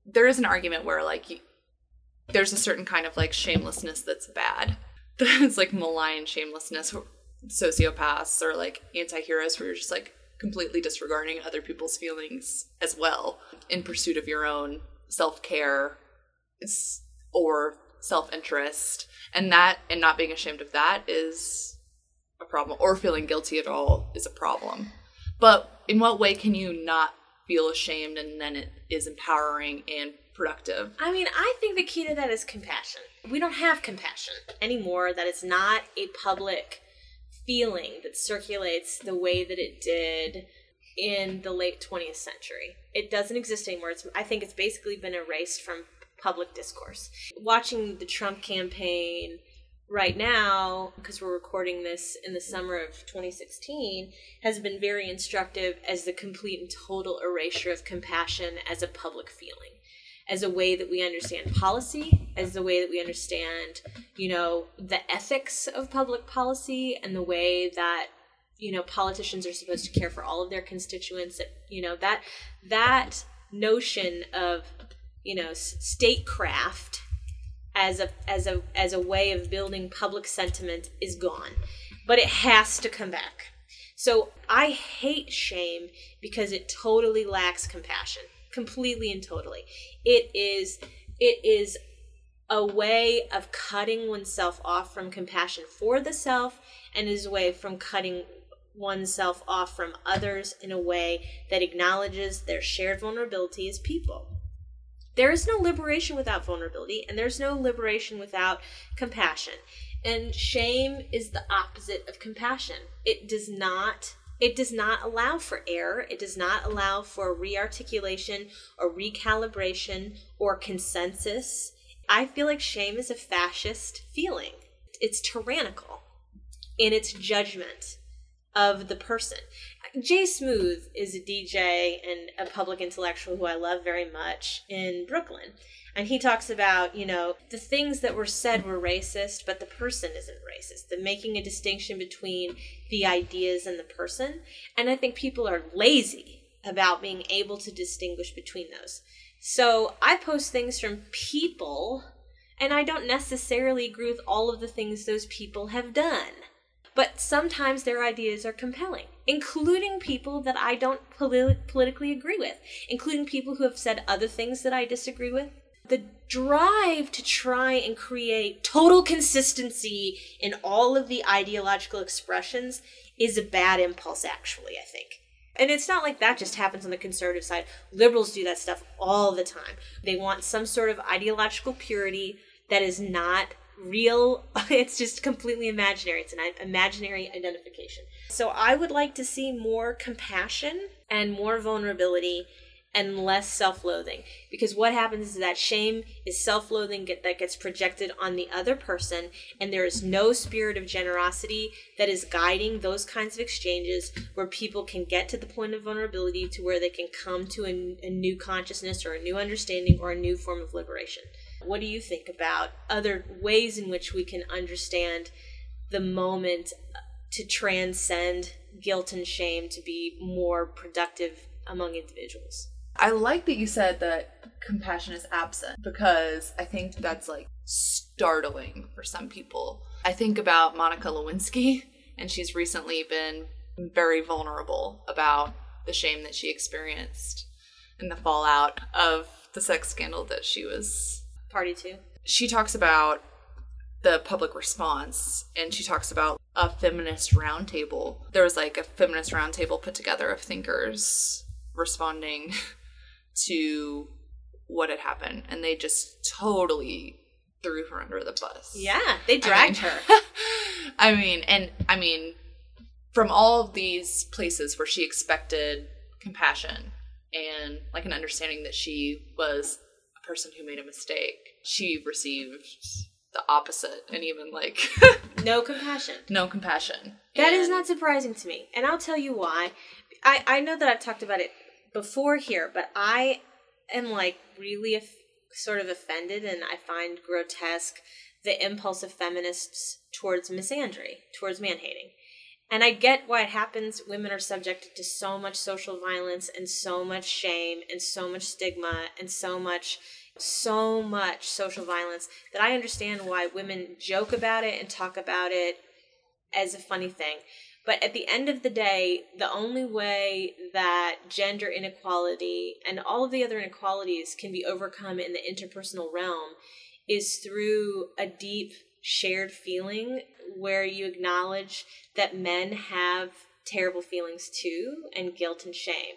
There 0.06 0.26
is 0.26 0.38
an 0.38 0.44
argument 0.44 0.84
where 0.84 1.02
like 1.02 1.30
you, 1.30 1.38
there's 2.28 2.52
a 2.52 2.58
certain 2.58 2.84
kind 2.84 3.06
of 3.06 3.16
like 3.16 3.32
shamelessness 3.32 4.02
that's 4.02 4.26
bad. 4.28 4.76
It's 5.20 5.56
like 5.56 5.72
malign 5.72 6.26
shamelessness, 6.26 6.92
sociopaths 7.46 8.42
or 8.42 8.56
like 8.56 8.82
anti-heroes 8.96 9.58
where 9.58 9.68
you're 9.68 9.76
just 9.76 9.90
like 9.90 10.12
completely 10.38 10.80
disregarding 10.80 11.38
other 11.46 11.62
people's 11.62 11.96
feelings 11.96 12.66
as 12.82 12.96
well 12.98 13.38
in 13.68 13.82
pursuit 13.82 14.16
of 14.16 14.26
your 14.26 14.44
own 14.44 14.80
self-care 15.08 15.98
or 17.32 17.76
self-interest 18.00 19.06
and 19.32 19.52
that 19.52 19.78
and 19.88 20.00
not 20.00 20.18
being 20.18 20.32
ashamed 20.32 20.60
of 20.60 20.72
that 20.72 21.02
is 21.06 21.73
a 22.40 22.44
problem 22.44 22.78
or 22.80 22.96
feeling 22.96 23.26
guilty 23.26 23.58
at 23.58 23.66
all 23.66 24.10
is 24.14 24.26
a 24.26 24.30
problem. 24.30 24.92
But 25.40 25.82
in 25.88 25.98
what 25.98 26.20
way 26.20 26.34
can 26.34 26.54
you 26.54 26.84
not 26.84 27.14
feel 27.46 27.68
ashamed 27.68 28.18
and 28.18 28.40
then 28.40 28.56
it 28.56 28.70
is 28.90 29.06
empowering 29.06 29.82
and 29.88 30.12
productive? 30.34 30.92
I 30.98 31.12
mean, 31.12 31.26
I 31.34 31.54
think 31.60 31.76
the 31.76 31.84
key 31.84 32.06
to 32.06 32.14
that 32.14 32.30
is 32.30 32.44
compassion. 32.44 33.02
We 33.30 33.38
don't 33.38 33.54
have 33.54 33.82
compassion 33.82 34.34
anymore, 34.60 35.12
that 35.12 35.26
it's 35.26 35.44
not 35.44 35.82
a 35.96 36.08
public 36.08 36.82
feeling 37.46 38.00
that 38.02 38.16
circulates 38.16 38.98
the 38.98 39.14
way 39.14 39.44
that 39.44 39.58
it 39.58 39.80
did 39.80 40.46
in 40.96 41.42
the 41.42 41.52
late 41.52 41.86
20th 41.88 42.16
century. 42.16 42.76
It 42.92 43.10
doesn't 43.10 43.36
exist 43.36 43.68
anymore. 43.68 43.90
It's, 43.90 44.06
I 44.14 44.22
think 44.22 44.42
it's 44.42 44.52
basically 44.52 44.96
been 44.96 45.14
erased 45.14 45.62
from 45.62 45.84
public 46.22 46.54
discourse. 46.54 47.10
Watching 47.36 47.98
the 47.98 48.06
Trump 48.06 48.42
campaign 48.42 49.38
right 49.88 50.16
now, 50.16 50.92
because 50.96 51.20
we're 51.20 51.32
recording 51.32 51.82
this 51.82 52.16
in 52.26 52.34
the 52.34 52.40
summer 52.40 52.76
of 52.76 52.92
2016, 53.06 54.12
has 54.42 54.58
been 54.58 54.80
very 54.80 55.08
instructive 55.08 55.76
as 55.86 56.04
the 56.04 56.12
complete 56.12 56.60
and 56.60 56.70
total 56.70 57.20
erasure 57.24 57.70
of 57.70 57.84
compassion 57.84 58.54
as 58.70 58.82
a 58.82 58.88
public 58.88 59.30
feeling, 59.30 59.72
as 60.28 60.42
a 60.42 60.50
way 60.50 60.74
that 60.74 60.90
we 60.90 61.04
understand 61.04 61.54
policy, 61.54 62.28
as 62.36 62.52
the 62.52 62.62
way 62.62 62.80
that 62.80 62.90
we 62.90 63.00
understand, 63.00 63.82
you 64.16 64.28
know, 64.28 64.66
the 64.78 65.10
ethics 65.10 65.66
of 65.66 65.90
public 65.90 66.26
policy 66.26 66.96
and 67.02 67.14
the 67.14 67.22
way 67.22 67.70
that 67.70 68.08
you 68.58 68.70
know 68.72 68.82
politicians 68.82 69.46
are 69.46 69.52
supposed 69.52 69.84
to 69.84 69.98
care 69.98 70.10
for 70.10 70.22
all 70.22 70.42
of 70.42 70.48
their 70.48 70.62
constituents 70.62 71.38
that 71.38 71.48
you 71.68 71.82
know 71.82 71.96
that 71.96 72.22
that 72.68 73.24
notion 73.52 74.22
of 74.32 74.62
you 75.24 75.34
know 75.34 75.52
statecraft 75.52 77.02
as 77.74 78.00
a 78.00 78.08
as 78.28 78.46
a 78.46 78.62
as 78.74 78.92
a 78.92 79.00
way 79.00 79.32
of 79.32 79.50
building 79.50 79.90
public 79.90 80.26
sentiment 80.26 80.90
is 81.00 81.16
gone. 81.16 81.50
But 82.06 82.18
it 82.18 82.28
has 82.28 82.78
to 82.78 82.88
come 82.88 83.10
back. 83.10 83.48
So 83.96 84.30
i 84.48 84.70
hate 84.70 85.32
shame 85.32 85.88
because 86.20 86.52
it 86.52 86.68
totally 86.68 87.24
lacks 87.24 87.66
compassion 87.66 88.22
completely 88.52 89.10
and 89.10 89.22
totally. 89.22 89.64
It 90.04 90.30
is 90.34 90.78
it 91.20 91.44
is 91.44 91.76
a 92.50 92.64
way 92.64 93.22
of 93.34 93.50
cutting 93.50 94.08
oneself 94.08 94.60
off 94.64 94.92
from 94.92 95.10
compassion 95.10 95.64
for 95.68 96.00
the 96.00 96.12
self 96.12 96.60
and 96.94 97.08
is 97.08 97.26
a 97.26 97.30
way 97.30 97.52
from 97.52 97.78
cutting 97.78 98.22
oneself 98.74 99.42
off 99.48 99.74
from 99.74 99.94
others 100.04 100.54
in 100.60 100.72
a 100.72 100.78
way 100.78 101.24
that 101.50 101.62
acknowledges 101.62 102.42
their 102.42 102.60
shared 102.60 103.00
vulnerability 103.00 103.68
as 103.68 103.78
people 103.78 104.26
there 105.16 105.30
is 105.30 105.46
no 105.46 105.56
liberation 105.56 106.16
without 106.16 106.44
vulnerability, 106.44 107.04
and 107.08 107.16
there's 107.16 107.40
no 107.40 107.56
liberation 107.58 108.18
without 108.18 108.60
compassion. 108.96 109.54
And 110.04 110.34
shame 110.34 111.06
is 111.12 111.30
the 111.30 111.44
opposite 111.50 112.08
of 112.08 112.18
compassion. 112.18 112.76
It 113.04 113.28
does 113.28 113.48
not 113.48 114.14
it 114.40 114.56
does 114.56 114.72
not 114.72 115.02
allow 115.02 115.38
for 115.38 115.62
error. 115.68 116.06
It 116.10 116.18
does 116.18 116.36
not 116.36 116.64
allow 116.64 117.02
for 117.02 117.34
rearticulation 117.34 118.48
or 118.76 118.92
recalibration 118.92 120.18
or 120.38 120.56
consensus. 120.56 121.72
I 122.08 122.26
feel 122.26 122.46
like 122.46 122.60
shame 122.60 122.96
is 122.96 123.10
a 123.10 123.14
fascist 123.14 124.02
feeling. 124.12 124.52
It's 125.00 125.20
tyrannical 125.20 126.02
in 126.78 126.92
its 126.92 127.12
judgment 127.12 127.98
of 128.54 128.88
the 128.88 128.96
person. 128.96 129.38
Jay 130.02 130.26
Smooth 130.26 130.88
is 130.92 131.14
a 131.14 131.20
DJ 131.20 131.98
and 132.04 132.30
a 132.36 132.50
public 132.50 132.80
intellectual 132.80 133.36
who 133.36 133.46
I 133.46 133.54
love 133.54 133.84
very 133.84 134.10
much 134.10 134.64
in 134.68 135.06
Brooklyn. 135.06 135.52
And 135.94 136.08
he 136.08 136.18
talks 136.18 136.50
about, 136.50 136.96
you 136.96 137.06
know, 137.06 137.36
the 137.50 137.58
things 137.58 138.00
that 138.00 138.16
were 138.16 138.26
said 138.26 138.66
were 138.66 138.80
racist, 138.80 139.46
but 139.46 139.60
the 139.60 139.66
person 139.66 140.10
isn't 140.16 140.38
racist. 140.38 140.88
The 140.88 141.00
making 141.00 141.36
a 141.36 141.44
distinction 141.44 141.96
between 141.96 142.56
the 142.90 143.06
ideas 143.06 143.66
and 143.66 143.78
the 143.78 143.84
person. 143.84 144.40
And 144.76 144.90
I 144.90 144.96
think 144.96 145.14
people 145.14 145.46
are 145.46 145.62
lazy 145.72 146.42
about 146.64 147.00
being 147.00 147.22
able 147.30 147.58
to 147.58 147.70
distinguish 147.70 148.34
between 148.34 148.72
those. 148.72 149.02
So 149.38 149.94
I 150.02 150.16
post 150.16 150.50
things 150.50 150.80
from 150.80 151.02
people, 151.12 152.02
and 152.58 152.72
I 152.72 152.82
don't 152.82 153.06
necessarily 153.06 153.86
agree 153.86 154.10
with 154.10 154.20
all 154.26 154.52
of 154.52 154.60
the 154.60 154.66
things 154.66 155.04
those 155.04 155.26
people 155.26 155.68
have 155.68 155.94
done. 155.94 156.32
But 156.94 157.20
sometimes 157.20 157.82
their 157.82 158.04
ideas 158.04 158.46
are 158.46 158.52
compelling, 158.52 159.06
including 159.26 159.98
people 159.98 160.40
that 160.42 160.56
I 160.56 160.76
don't 160.76 161.08
polit- 161.10 161.66
politically 161.66 162.12
agree 162.12 162.38
with, 162.38 162.56
including 162.88 163.26
people 163.26 163.56
who 163.56 163.64
have 163.64 163.78
said 163.78 164.04
other 164.06 164.28
things 164.28 164.62
that 164.62 164.72
I 164.72 164.84
disagree 164.84 165.32
with. 165.32 165.50
The 165.86 166.02
drive 166.28 167.10
to 167.12 167.22
try 167.22 167.72
and 167.72 167.96
create 167.96 168.64
total 168.64 169.02
consistency 169.02 170.18
in 170.40 170.54
all 170.62 170.96
of 170.96 171.08
the 171.08 171.24
ideological 171.26 172.00
expressions 172.00 172.80
is 173.18 173.36
a 173.36 173.42
bad 173.42 173.80
impulse, 173.80 174.24
actually, 174.24 174.78
I 174.78 174.84
think. 174.86 175.20
And 175.56 175.70
it's 175.70 175.88
not 175.88 176.02
like 176.02 176.18
that 176.20 176.38
just 176.38 176.56
happens 176.56 176.84
on 176.84 176.90
the 176.90 176.96
conservative 176.96 177.44
side. 177.44 177.64
Liberals 177.92 178.32
do 178.32 178.44
that 178.44 178.58
stuff 178.58 178.82
all 178.98 179.32
the 179.32 179.44
time. 179.44 179.76
They 180.02 180.16
want 180.16 180.42
some 180.42 180.66
sort 180.66 180.90
of 180.90 180.98
ideological 181.00 181.74
purity 181.74 182.38
that 182.70 182.82
is 182.82 182.98
not 182.98 183.48
real. 183.78 184.44
It's 184.70 184.96
just 184.98 185.22
completely 185.22 185.68
imaginary. 185.68 186.22
It's 186.22 186.32
an 186.32 186.40
imaginary 186.60 187.30
identification. 187.34 188.04
So 188.28 188.48
I 188.48 188.74
would 188.76 188.90
like 188.90 189.14
to 189.16 189.24
see 189.24 189.52
more 189.52 189.92
compassion 189.92 190.88
and 191.10 191.32
more 191.32 191.60
vulnerability 191.60 192.46
and 192.94 193.18
less 193.18 193.48
self-loathing. 193.48 194.22
Because 194.50 194.74
what 194.74 194.92
happens 194.92 195.30
is 195.30 195.38
that 195.38 195.58
shame 195.58 196.04
is 196.24 196.42
self-loathing 196.42 197.04
get, 197.04 197.22
that 197.24 197.38
gets 197.38 197.56
projected 197.56 198.12
on 198.20 198.36
the 198.36 198.48
other 198.54 198.76
person 198.76 199.30
and 199.60 199.72
there 199.72 199.84
is 199.84 200.02
no 200.02 200.32
spirit 200.32 200.76
of 200.76 200.86
generosity 200.86 201.72
that 201.98 202.08
is 202.08 202.24
guiding 202.24 202.80
those 202.80 203.04
kinds 203.04 203.34
of 203.34 203.40
exchanges 203.40 204.12
where 204.34 204.46
people 204.46 204.84
can 204.84 205.04
get 205.04 205.28
to 205.28 205.36
the 205.36 205.46
point 205.46 205.74
of 205.74 205.82
vulnerability 205.82 206.46
to 206.48 206.62
where 206.62 206.78
they 206.78 206.88
can 206.88 207.08
come 207.24 207.46
to 207.48 207.66
a, 207.66 207.96
a 208.06 208.10
new 208.10 208.36
consciousness 208.36 209.04
or 209.04 209.14
a 209.14 209.22
new 209.22 209.36
understanding 209.36 209.98
or 210.00 210.12
a 210.12 210.16
new 210.16 210.36
form 210.36 210.62
of 210.62 210.72
liberation. 210.72 211.22
What 211.64 211.80
do 211.80 211.86
you 211.86 212.00
think 212.00 212.28
about 212.28 212.70
other 212.88 213.24
ways 213.40 213.76
in 213.78 213.90
which 213.90 214.12
we 214.12 214.24
can 214.24 214.44
understand 214.52 215.30
the 215.90 216.00
moment 216.00 216.72
to 217.32 217.44
transcend 217.44 218.52
guilt 218.80 219.12
and 219.12 219.26
shame 219.26 219.68
to 219.70 219.82
be 219.82 220.16
more 220.20 220.66
productive 220.66 221.48
among 221.66 221.94
individuals 221.94 222.68
I 222.96 223.10
like 223.10 223.46
that 223.46 223.56
you 223.56 223.66
said 223.66 224.00
that 224.00 224.34
compassion 224.60 225.14
is 225.14 225.26
absent 225.30 225.82
because 225.82 226.52
I 226.58 226.64
think 226.64 226.96
that's 226.96 227.28
like 227.28 227.48
startling 227.64 228.88
for 228.94 229.02
some 229.02 229.28
people. 229.28 229.82
I 230.04 230.12
think 230.12 230.38
about 230.38 230.76
Monica 230.76 231.08
Lewinsky, 231.08 231.84
and 232.18 232.30
she's 232.30 232.54
recently 232.54 233.04
been 233.08 233.46
very 233.78 234.20
vulnerable 234.20 235.04
about 235.08 235.54
the 235.86 235.92
shame 235.92 236.22
that 236.22 236.34
she 236.34 236.50
experienced 236.50 237.46
and 237.98 238.10
the 238.10 238.16
fallout 238.16 238.80
of 238.94 239.28
the 239.52 239.60
sex 239.60 239.88
scandal 239.88 240.24
that 240.24 240.44
she 240.44 240.64
was 240.64 241.22
party 241.50 241.74
to. 241.74 241.98
She 242.24 242.48
talks 242.48 242.74
about 242.74 243.22
the 244.02 244.20
public 244.24 244.54
response 244.54 245.46
and 245.56 245.72
she 245.72 245.82
talks 245.82 246.10
about 246.10 246.40
a 246.56 246.68
feminist 246.68 247.34
roundtable. 247.34 248.18
There 248.32 248.42
was 248.42 248.56
like 248.56 248.76
a 248.76 248.84
feminist 248.84 249.32
roundtable 249.32 249.80
put 249.80 249.94
together 249.94 250.28
of 250.28 250.40
thinkers 250.40 251.44
responding 251.74 252.52
to 253.46 254.08
what 254.66 254.90
had 254.90 255.00
happened 255.00 255.42
and 255.48 255.62
they 255.62 255.76
just 255.76 256.28
totally 256.38 257.16
threw 257.62 257.86
her 257.88 258.00
under 258.00 258.22
the 258.22 258.36
bus. 258.40 258.76
Yeah, 258.76 259.18
they 259.26 259.38
dragged 259.38 259.78
I 259.78 259.82
mean, 259.82 259.92
her. 259.92 260.20
I 260.98 261.14
mean, 261.14 261.40
and 261.40 261.70
I 261.88 261.96
mean, 261.96 262.34
from 263.12 263.30
all 263.30 263.60
of 263.60 263.72
these 263.72 264.24
places 264.24 264.78
where 264.78 264.86
she 264.86 265.04
expected 265.04 265.86
compassion 266.20 266.92
and 267.32 267.78
like 267.92 268.04
an 268.04 268.12
understanding 268.12 268.62
that 268.64 268.74
she 268.74 269.22
was 269.36 269.78
a 270.22 270.26
person 270.26 270.52
who 270.56 270.66
made 270.66 270.78
a 270.78 270.84
mistake, 270.84 271.56
she 271.62 272.02
received 272.06 272.66
the 273.32 273.42
opposite 273.48 274.04
and 274.12 274.22
even 274.22 274.50
like 274.52 274.78
no 275.44 275.62
compassion. 275.62 276.14
No 276.28 276.46
compassion. 276.46 277.16
That 277.34 277.52
and 277.52 277.56
is 277.56 277.68
not 277.68 277.86
surprising 277.86 278.34
to 278.34 278.48
me. 278.48 278.68
And 278.74 278.86
I'll 278.86 278.98
tell 278.98 279.18
you 279.18 279.36
why. 279.36 279.72
I, 280.22 280.42
I 280.46 280.60
know 280.60 280.78
that 280.78 280.88
I've 280.88 281.00
talked 281.00 281.22
about 281.22 281.40
it 281.40 281.50
before 281.94 282.36
here, 282.36 282.70
but 282.72 282.90
I 282.94 283.40
am 283.92 284.10
like 284.10 284.36
really 284.58 285.00
sort 285.52 285.80
of 285.80 285.88
offended 285.88 286.44
and 286.44 286.62
I 286.64 286.76
find 286.76 287.20
grotesque 287.26 287.96
the 288.44 288.62
impulse 288.62 289.02
of 289.02 289.12
feminists 289.12 290.00
towards 290.12 290.50
misandry, 290.50 291.20
towards 291.38 291.60
man 291.60 291.78
hating. 291.78 292.10
And 292.70 292.82
I 292.82 292.90
get 292.90 293.22
why 293.26 293.42
it 293.42 293.50
happens. 293.50 294.02
Women 294.06 294.32
are 294.32 294.38
subjected 294.38 294.96
to 294.96 295.04
so 295.04 295.38
much 295.38 295.54
social 295.54 295.98
violence 296.00 296.50
and 296.54 296.68
so 296.68 297.04
much 297.04 297.24
shame 297.24 297.80
and 297.90 298.02
so 298.02 298.28
much 298.28 298.42
stigma 298.42 299.06
and 299.18 299.30
so 299.30 299.58
much, 299.58 299.98
so 300.38 301.02
much 301.02 301.46
social 301.46 301.84
violence 301.84 302.28
that 302.52 302.62
I 302.62 302.74
understand 302.74 303.22
why 303.22 303.46
women 303.46 303.96
joke 304.00 304.32
about 304.32 304.64
it 304.64 304.80
and 304.80 304.90
talk 304.90 305.16
about 305.16 305.52
it 305.52 305.78
as 306.54 306.74
a 306.74 306.78
funny 306.78 307.08
thing. 307.08 307.36
But 307.86 308.02
at 308.02 308.14
the 308.14 308.26
end 308.28 308.48
of 308.48 308.62
the 308.62 308.70
day, 308.70 309.24
the 309.38 309.52
only 309.52 309.84
way 309.84 310.54
that 310.72 311.16
gender 311.28 311.68
inequality 311.68 312.76
and 312.88 312.98
all 312.98 313.24
of 313.24 313.30
the 313.30 313.44
other 313.44 313.58
inequalities 313.58 314.34
can 314.34 314.52
be 314.52 314.64
overcome 314.64 315.20
in 315.20 315.34
the 315.34 315.40
interpersonal 315.40 316.12
realm 316.12 316.54
is 317.06 317.36
through 317.36 318.08
a 318.18 318.26
deep 318.26 318.72
shared 319.02 319.52
feeling 319.52 320.22
where 320.56 320.84
you 320.84 321.04
acknowledge 321.04 321.84
that 322.16 322.36
men 322.36 322.72
have 322.72 323.30
terrible 323.66 324.00
feelings 324.00 324.48
too 324.48 325.04
and 325.14 325.36
guilt 325.36 325.66
and 325.66 325.74
shame. 325.74 326.16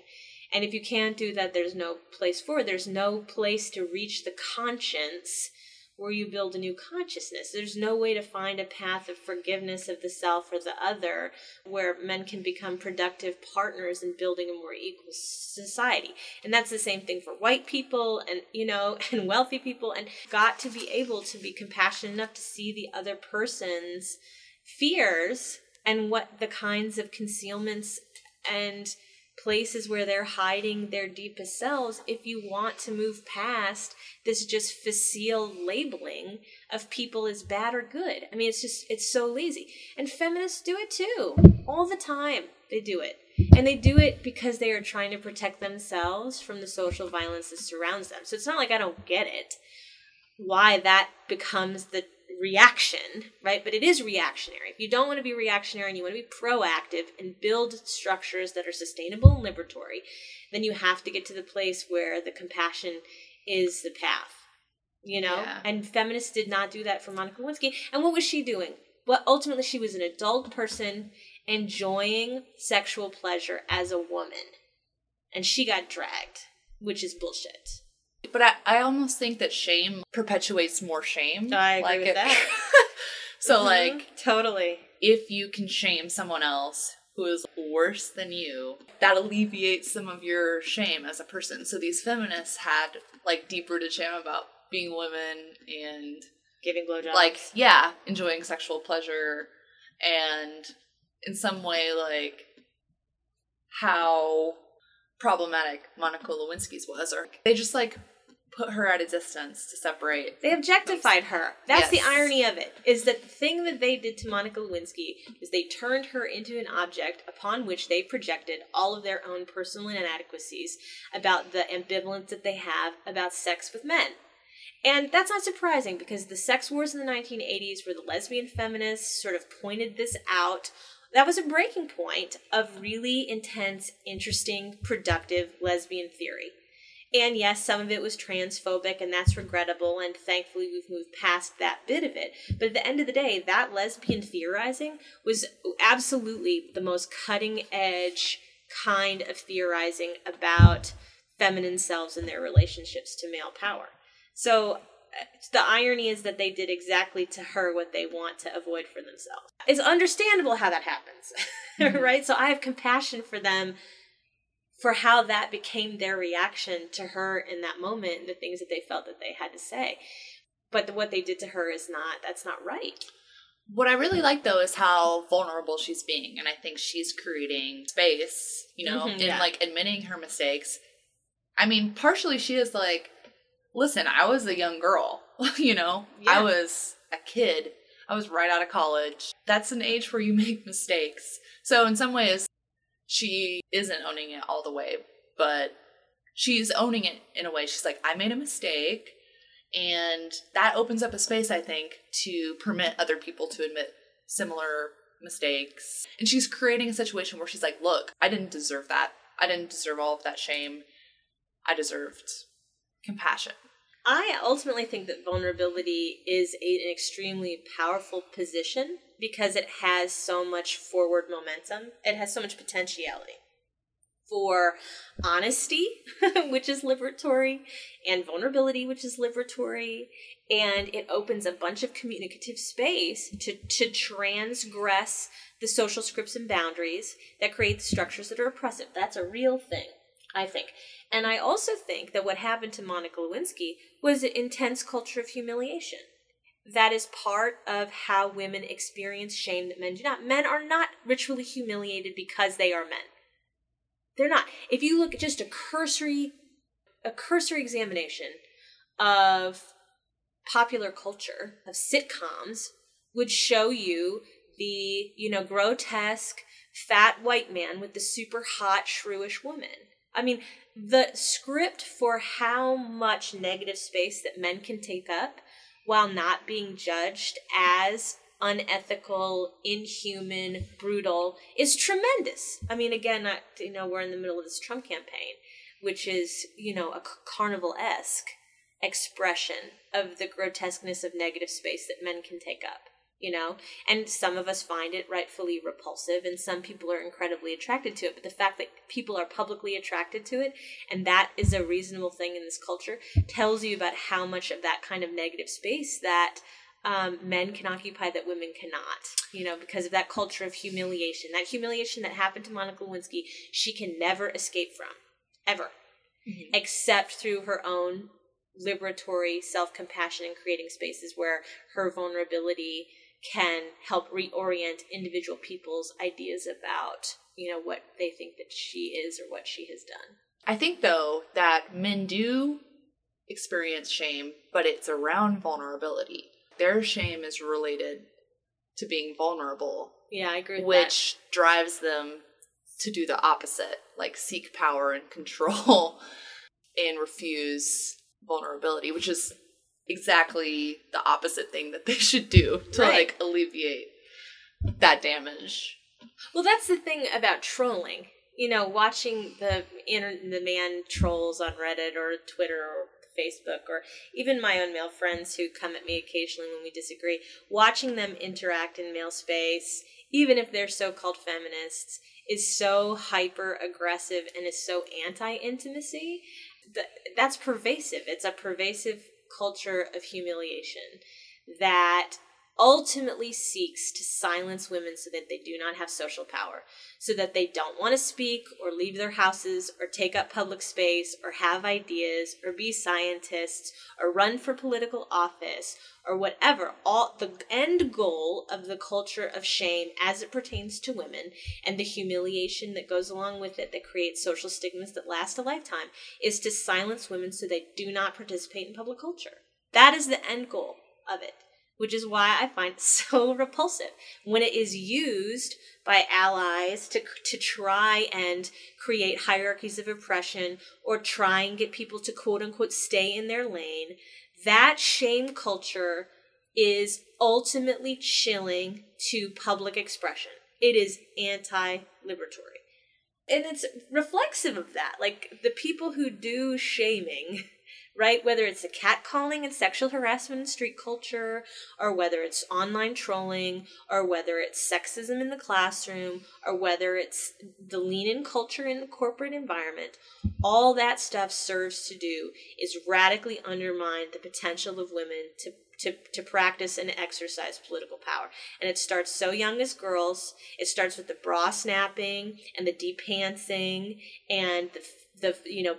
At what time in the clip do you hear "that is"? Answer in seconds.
246.73-247.07, 301.07-301.51, 409.73-410.07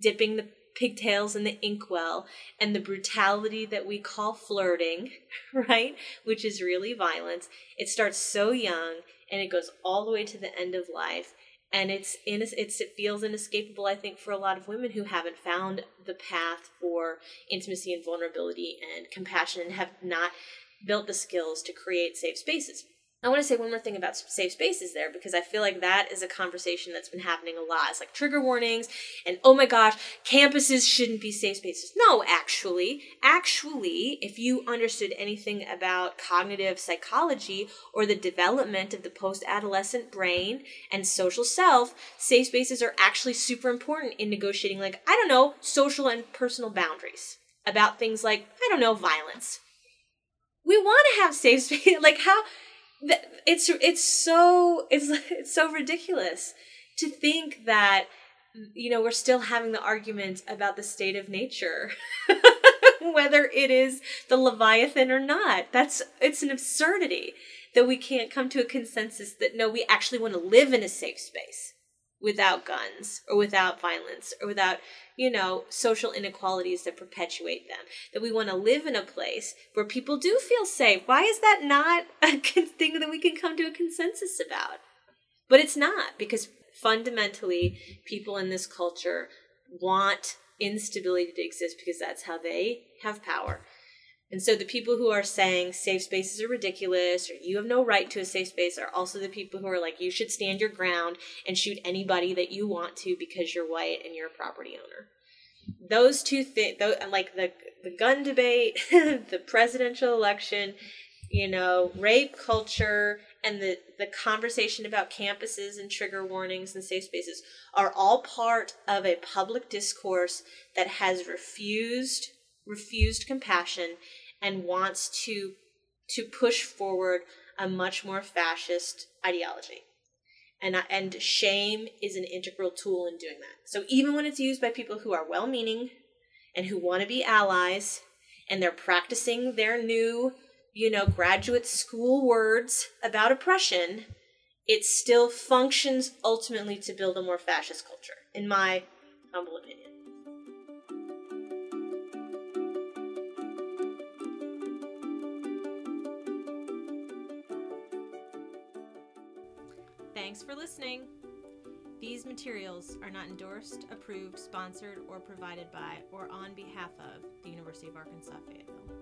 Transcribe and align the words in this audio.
dipping 0.00 0.36
the 0.36 0.46
pigtails 0.74 1.36
in 1.36 1.44
the 1.44 1.58
inkwell 1.64 2.26
and 2.60 2.74
the 2.74 2.80
brutality 2.80 3.64
that 3.66 3.86
we 3.86 3.98
call 3.98 4.32
flirting, 4.32 5.10
right? 5.68 5.96
Which 6.24 6.44
is 6.44 6.62
really 6.62 6.94
violence. 6.94 7.48
It 7.76 7.88
starts 7.88 8.18
so 8.18 8.50
young 8.50 8.96
and 9.30 9.40
it 9.40 9.50
goes 9.50 9.70
all 9.84 10.04
the 10.04 10.12
way 10.12 10.24
to 10.24 10.38
the 10.38 10.56
end 10.58 10.74
of 10.74 10.84
life. 10.94 11.34
And 11.72 11.90
it's 11.90 12.16
in 12.26 12.42
it's 12.42 12.80
it 12.82 12.92
feels 12.96 13.22
inescapable, 13.22 13.86
I 13.86 13.94
think, 13.94 14.18
for 14.18 14.30
a 14.30 14.36
lot 14.36 14.58
of 14.58 14.68
women 14.68 14.90
who 14.90 15.04
haven't 15.04 15.38
found 15.38 15.82
the 16.04 16.12
path 16.12 16.68
for 16.78 17.16
intimacy 17.50 17.94
and 17.94 18.04
vulnerability 18.04 18.76
and 18.94 19.10
compassion 19.10 19.62
and 19.62 19.72
have 19.72 19.88
not 20.02 20.32
built 20.86 21.06
the 21.06 21.14
skills 21.14 21.62
to 21.62 21.72
create 21.72 22.18
safe 22.18 22.36
spaces. 22.36 22.84
I 23.24 23.28
want 23.28 23.40
to 23.40 23.44
say 23.46 23.56
one 23.56 23.70
more 23.70 23.78
thing 23.78 23.94
about 23.94 24.16
safe 24.16 24.52
spaces 24.52 24.94
there 24.94 25.12
because 25.12 25.32
I 25.32 25.42
feel 25.42 25.62
like 25.62 25.80
that 25.80 26.10
is 26.10 26.22
a 26.22 26.28
conversation 26.28 26.92
that's 26.92 27.08
been 27.08 27.20
happening 27.20 27.54
a 27.56 27.62
lot. 27.62 27.86
It's 27.88 28.00
like 28.00 28.12
trigger 28.12 28.42
warnings 28.42 28.88
and 29.24 29.38
oh 29.44 29.54
my 29.54 29.64
gosh, 29.64 29.94
campuses 30.24 30.88
shouldn't 30.88 31.20
be 31.20 31.30
safe 31.30 31.58
spaces. 31.58 31.92
No, 31.96 32.24
actually, 32.26 33.02
actually, 33.22 34.18
if 34.20 34.40
you 34.40 34.64
understood 34.66 35.14
anything 35.16 35.64
about 35.72 36.18
cognitive 36.18 36.80
psychology 36.80 37.68
or 37.94 38.06
the 38.06 38.16
development 38.16 38.92
of 38.92 39.04
the 39.04 39.10
post 39.10 39.44
adolescent 39.46 40.10
brain 40.10 40.64
and 40.90 41.06
social 41.06 41.44
self, 41.44 41.94
safe 42.18 42.48
spaces 42.48 42.82
are 42.82 42.94
actually 42.98 43.34
super 43.34 43.70
important 43.70 44.14
in 44.18 44.30
negotiating, 44.30 44.80
like, 44.80 45.00
I 45.06 45.12
don't 45.12 45.28
know, 45.28 45.54
social 45.60 46.08
and 46.08 46.30
personal 46.32 46.70
boundaries 46.70 47.38
about 47.64 48.00
things 48.00 48.24
like, 48.24 48.48
I 48.56 48.68
don't 48.68 48.80
know, 48.80 48.94
violence. 48.94 49.60
We 50.64 50.76
want 50.76 51.06
to 51.14 51.22
have 51.22 51.34
safe 51.36 51.62
space. 51.62 52.00
Like, 52.00 52.18
how 52.20 52.42
it's 53.02 53.68
it's 53.68 54.04
so 54.04 54.86
it's 54.90 55.08
it's 55.30 55.54
so 55.54 55.70
ridiculous 55.70 56.54
to 56.98 57.08
think 57.08 57.64
that 57.66 58.06
you 58.74 58.90
know 58.90 59.02
we're 59.02 59.10
still 59.10 59.40
having 59.40 59.72
the 59.72 59.82
argument 59.82 60.42
about 60.46 60.76
the 60.76 60.82
state 60.82 61.16
of 61.16 61.28
nature 61.28 61.90
whether 63.12 63.50
it 63.54 63.70
is 63.70 64.00
the 64.28 64.36
leviathan 64.36 65.10
or 65.10 65.20
not. 65.20 65.66
That's 65.72 66.02
it's 66.20 66.42
an 66.42 66.50
absurdity 66.50 67.34
that 67.74 67.88
we 67.88 67.96
can't 67.96 68.30
come 68.30 68.48
to 68.50 68.60
a 68.60 68.64
consensus 68.64 69.32
that 69.34 69.56
no 69.56 69.68
we 69.68 69.84
actually 69.88 70.18
want 70.18 70.34
to 70.34 70.40
live 70.40 70.72
in 70.72 70.82
a 70.82 70.88
safe 70.88 71.18
space 71.18 71.74
without 72.22 72.64
guns 72.64 73.22
or 73.28 73.36
without 73.36 73.80
violence 73.80 74.32
or 74.40 74.46
without, 74.46 74.78
you 75.16 75.30
know, 75.30 75.64
social 75.68 76.12
inequalities 76.12 76.84
that 76.84 76.96
perpetuate 76.96 77.68
them. 77.68 77.84
That 78.12 78.22
we 78.22 78.32
want 78.32 78.48
to 78.48 78.56
live 78.56 78.86
in 78.86 78.96
a 78.96 79.02
place 79.02 79.54
where 79.74 79.84
people 79.84 80.16
do 80.16 80.38
feel 80.38 80.64
safe. 80.64 81.02
Why 81.06 81.22
is 81.22 81.40
that 81.40 81.60
not 81.62 82.06
a 82.22 82.38
thing 82.38 83.00
that 83.00 83.10
we 83.10 83.18
can 83.18 83.36
come 83.36 83.56
to 83.56 83.64
a 83.64 83.72
consensus 83.72 84.40
about? 84.44 84.78
But 85.48 85.60
it's 85.60 85.76
not 85.76 86.18
because 86.18 86.48
fundamentally 86.80 87.78
people 88.06 88.36
in 88.36 88.48
this 88.48 88.66
culture 88.66 89.28
want 89.80 90.36
instability 90.60 91.32
to 91.32 91.44
exist 91.44 91.76
because 91.78 91.98
that's 91.98 92.22
how 92.22 92.38
they 92.38 92.82
have 93.02 93.22
power. 93.22 93.60
And 94.32 94.42
so 94.42 94.56
the 94.56 94.64
people 94.64 94.96
who 94.96 95.10
are 95.10 95.22
saying 95.22 95.74
safe 95.74 96.04
spaces 96.04 96.40
are 96.40 96.48
ridiculous 96.48 97.30
or 97.30 97.34
you 97.34 97.58
have 97.58 97.66
no 97.66 97.84
right 97.84 98.10
to 98.10 98.20
a 98.20 98.24
safe 98.24 98.48
space 98.48 98.78
are 98.78 98.90
also 98.94 99.18
the 99.18 99.28
people 99.28 99.60
who 99.60 99.66
are 99.66 99.80
like 99.80 100.00
you 100.00 100.10
should 100.10 100.30
stand 100.30 100.58
your 100.58 100.70
ground 100.70 101.18
and 101.46 101.56
shoot 101.56 101.78
anybody 101.84 102.32
that 102.32 102.50
you 102.50 102.66
want 102.66 102.96
to 102.96 103.14
because 103.18 103.54
you're 103.54 103.70
white 103.70 103.98
and 104.02 104.14
you're 104.14 104.28
a 104.28 104.30
property 104.30 104.72
owner. 104.72 105.08
Those 105.88 106.22
two 106.22 106.44
things, 106.44 106.80
like 107.10 107.36
the 107.36 107.52
the 107.84 107.94
gun 107.94 108.22
debate, 108.22 108.78
the 108.90 109.42
presidential 109.46 110.14
election, 110.14 110.74
you 111.30 111.46
know, 111.46 111.92
rape 111.94 112.34
culture, 112.36 113.20
and 113.44 113.60
the 113.60 113.78
the 113.98 114.06
conversation 114.06 114.86
about 114.86 115.10
campuses 115.10 115.78
and 115.78 115.90
trigger 115.90 116.24
warnings 116.24 116.74
and 116.74 116.82
safe 116.82 117.04
spaces 117.04 117.42
are 117.74 117.92
all 117.94 118.22
part 118.22 118.72
of 118.88 119.04
a 119.04 119.16
public 119.16 119.68
discourse 119.68 120.42
that 120.74 120.86
has 120.86 121.28
refused 121.28 122.28
refused 122.66 123.26
compassion 123.26 123.96
and 124.42 124.64
wants 124.64 125.24
to 125.24 125.52
to 126.08 126.24
push 126.24 126.62
forward 126.62 127.22
a 127.58 127.68
much 127.68 128.04
more 128.04 128.22
fascist 128.22 129.06
ideology. 129.24 129.82
And, 130.60 130.76
uh, 130.76 130.82
and 130.90 131.20
shame 131.20 131.88
is 132.02 132.16
an 132.16 132.24
integral 132.24 132.70
tool 132.70 133.06
in 133.06 133.16
doing 133.18 133.40
that. 133.40 133.68
So 133.68 133.84
even 133.88 134.14
when 134.14 134.26
it's 134.26 134.38
used 134.38 134.60
by 134.60 134.70
people 134.70 135.00
who 135.00 135.12
are 135.12 135.28
well 135.28 135.46
meaning 135.46 135.90
and 136.54 136.66
who 136.66 136.78
want 136.78 137.02
to 137.02 137.08
be 137.08 137.24
allies 137.24 138.00
and 138.48 138.62
they're 138.62 138.70
practicing 138.70 139.56
their 139.56 139.82
new, 139.82 140.32
you 140.74 140.90
know, 140.90 141.06
graduate 141.06 141.66
school 141.66 142.26
words 142.26 142.88
about 143.02 143.32
oppression, 143.32 144.04
it 144.66 144.84
still 144.84 145.28
functions 145.28 146.12
ultimately 146.22 146.76
to 146.76 146.92
build 146.92 147.16
a 147.16 147.22
more 147.22 147.38
fascist 147.38 147.86
culture, 147.86 148.18
in 148.34 148.46
my 148.46 148.84
humble 149.32 149.56
opinion. 149.56 149.91
Thanks 160.32 160.44
for 160.44 160.54
listening. 160.54 161.02
These 162.00 162.24
materials 162.24 162.96
are 163.02 163.10
not 163.10 163.26
endorsed, 163.26 163.84
approved, 163.90 164.38
sponsored, 164.38 165.00
or 165.06 165.20
provided 165.20 165.70
by 165.70 165.98
or 166.10 166.26
on 166.32 166.54
behalf 166.54 166.88
of 166.98 167.22
the 167.42 167.50
University 167.50 167.88
of 167.88 167.96
Arkansas 167.96 168.38
Fayetteville. 168.48 169.01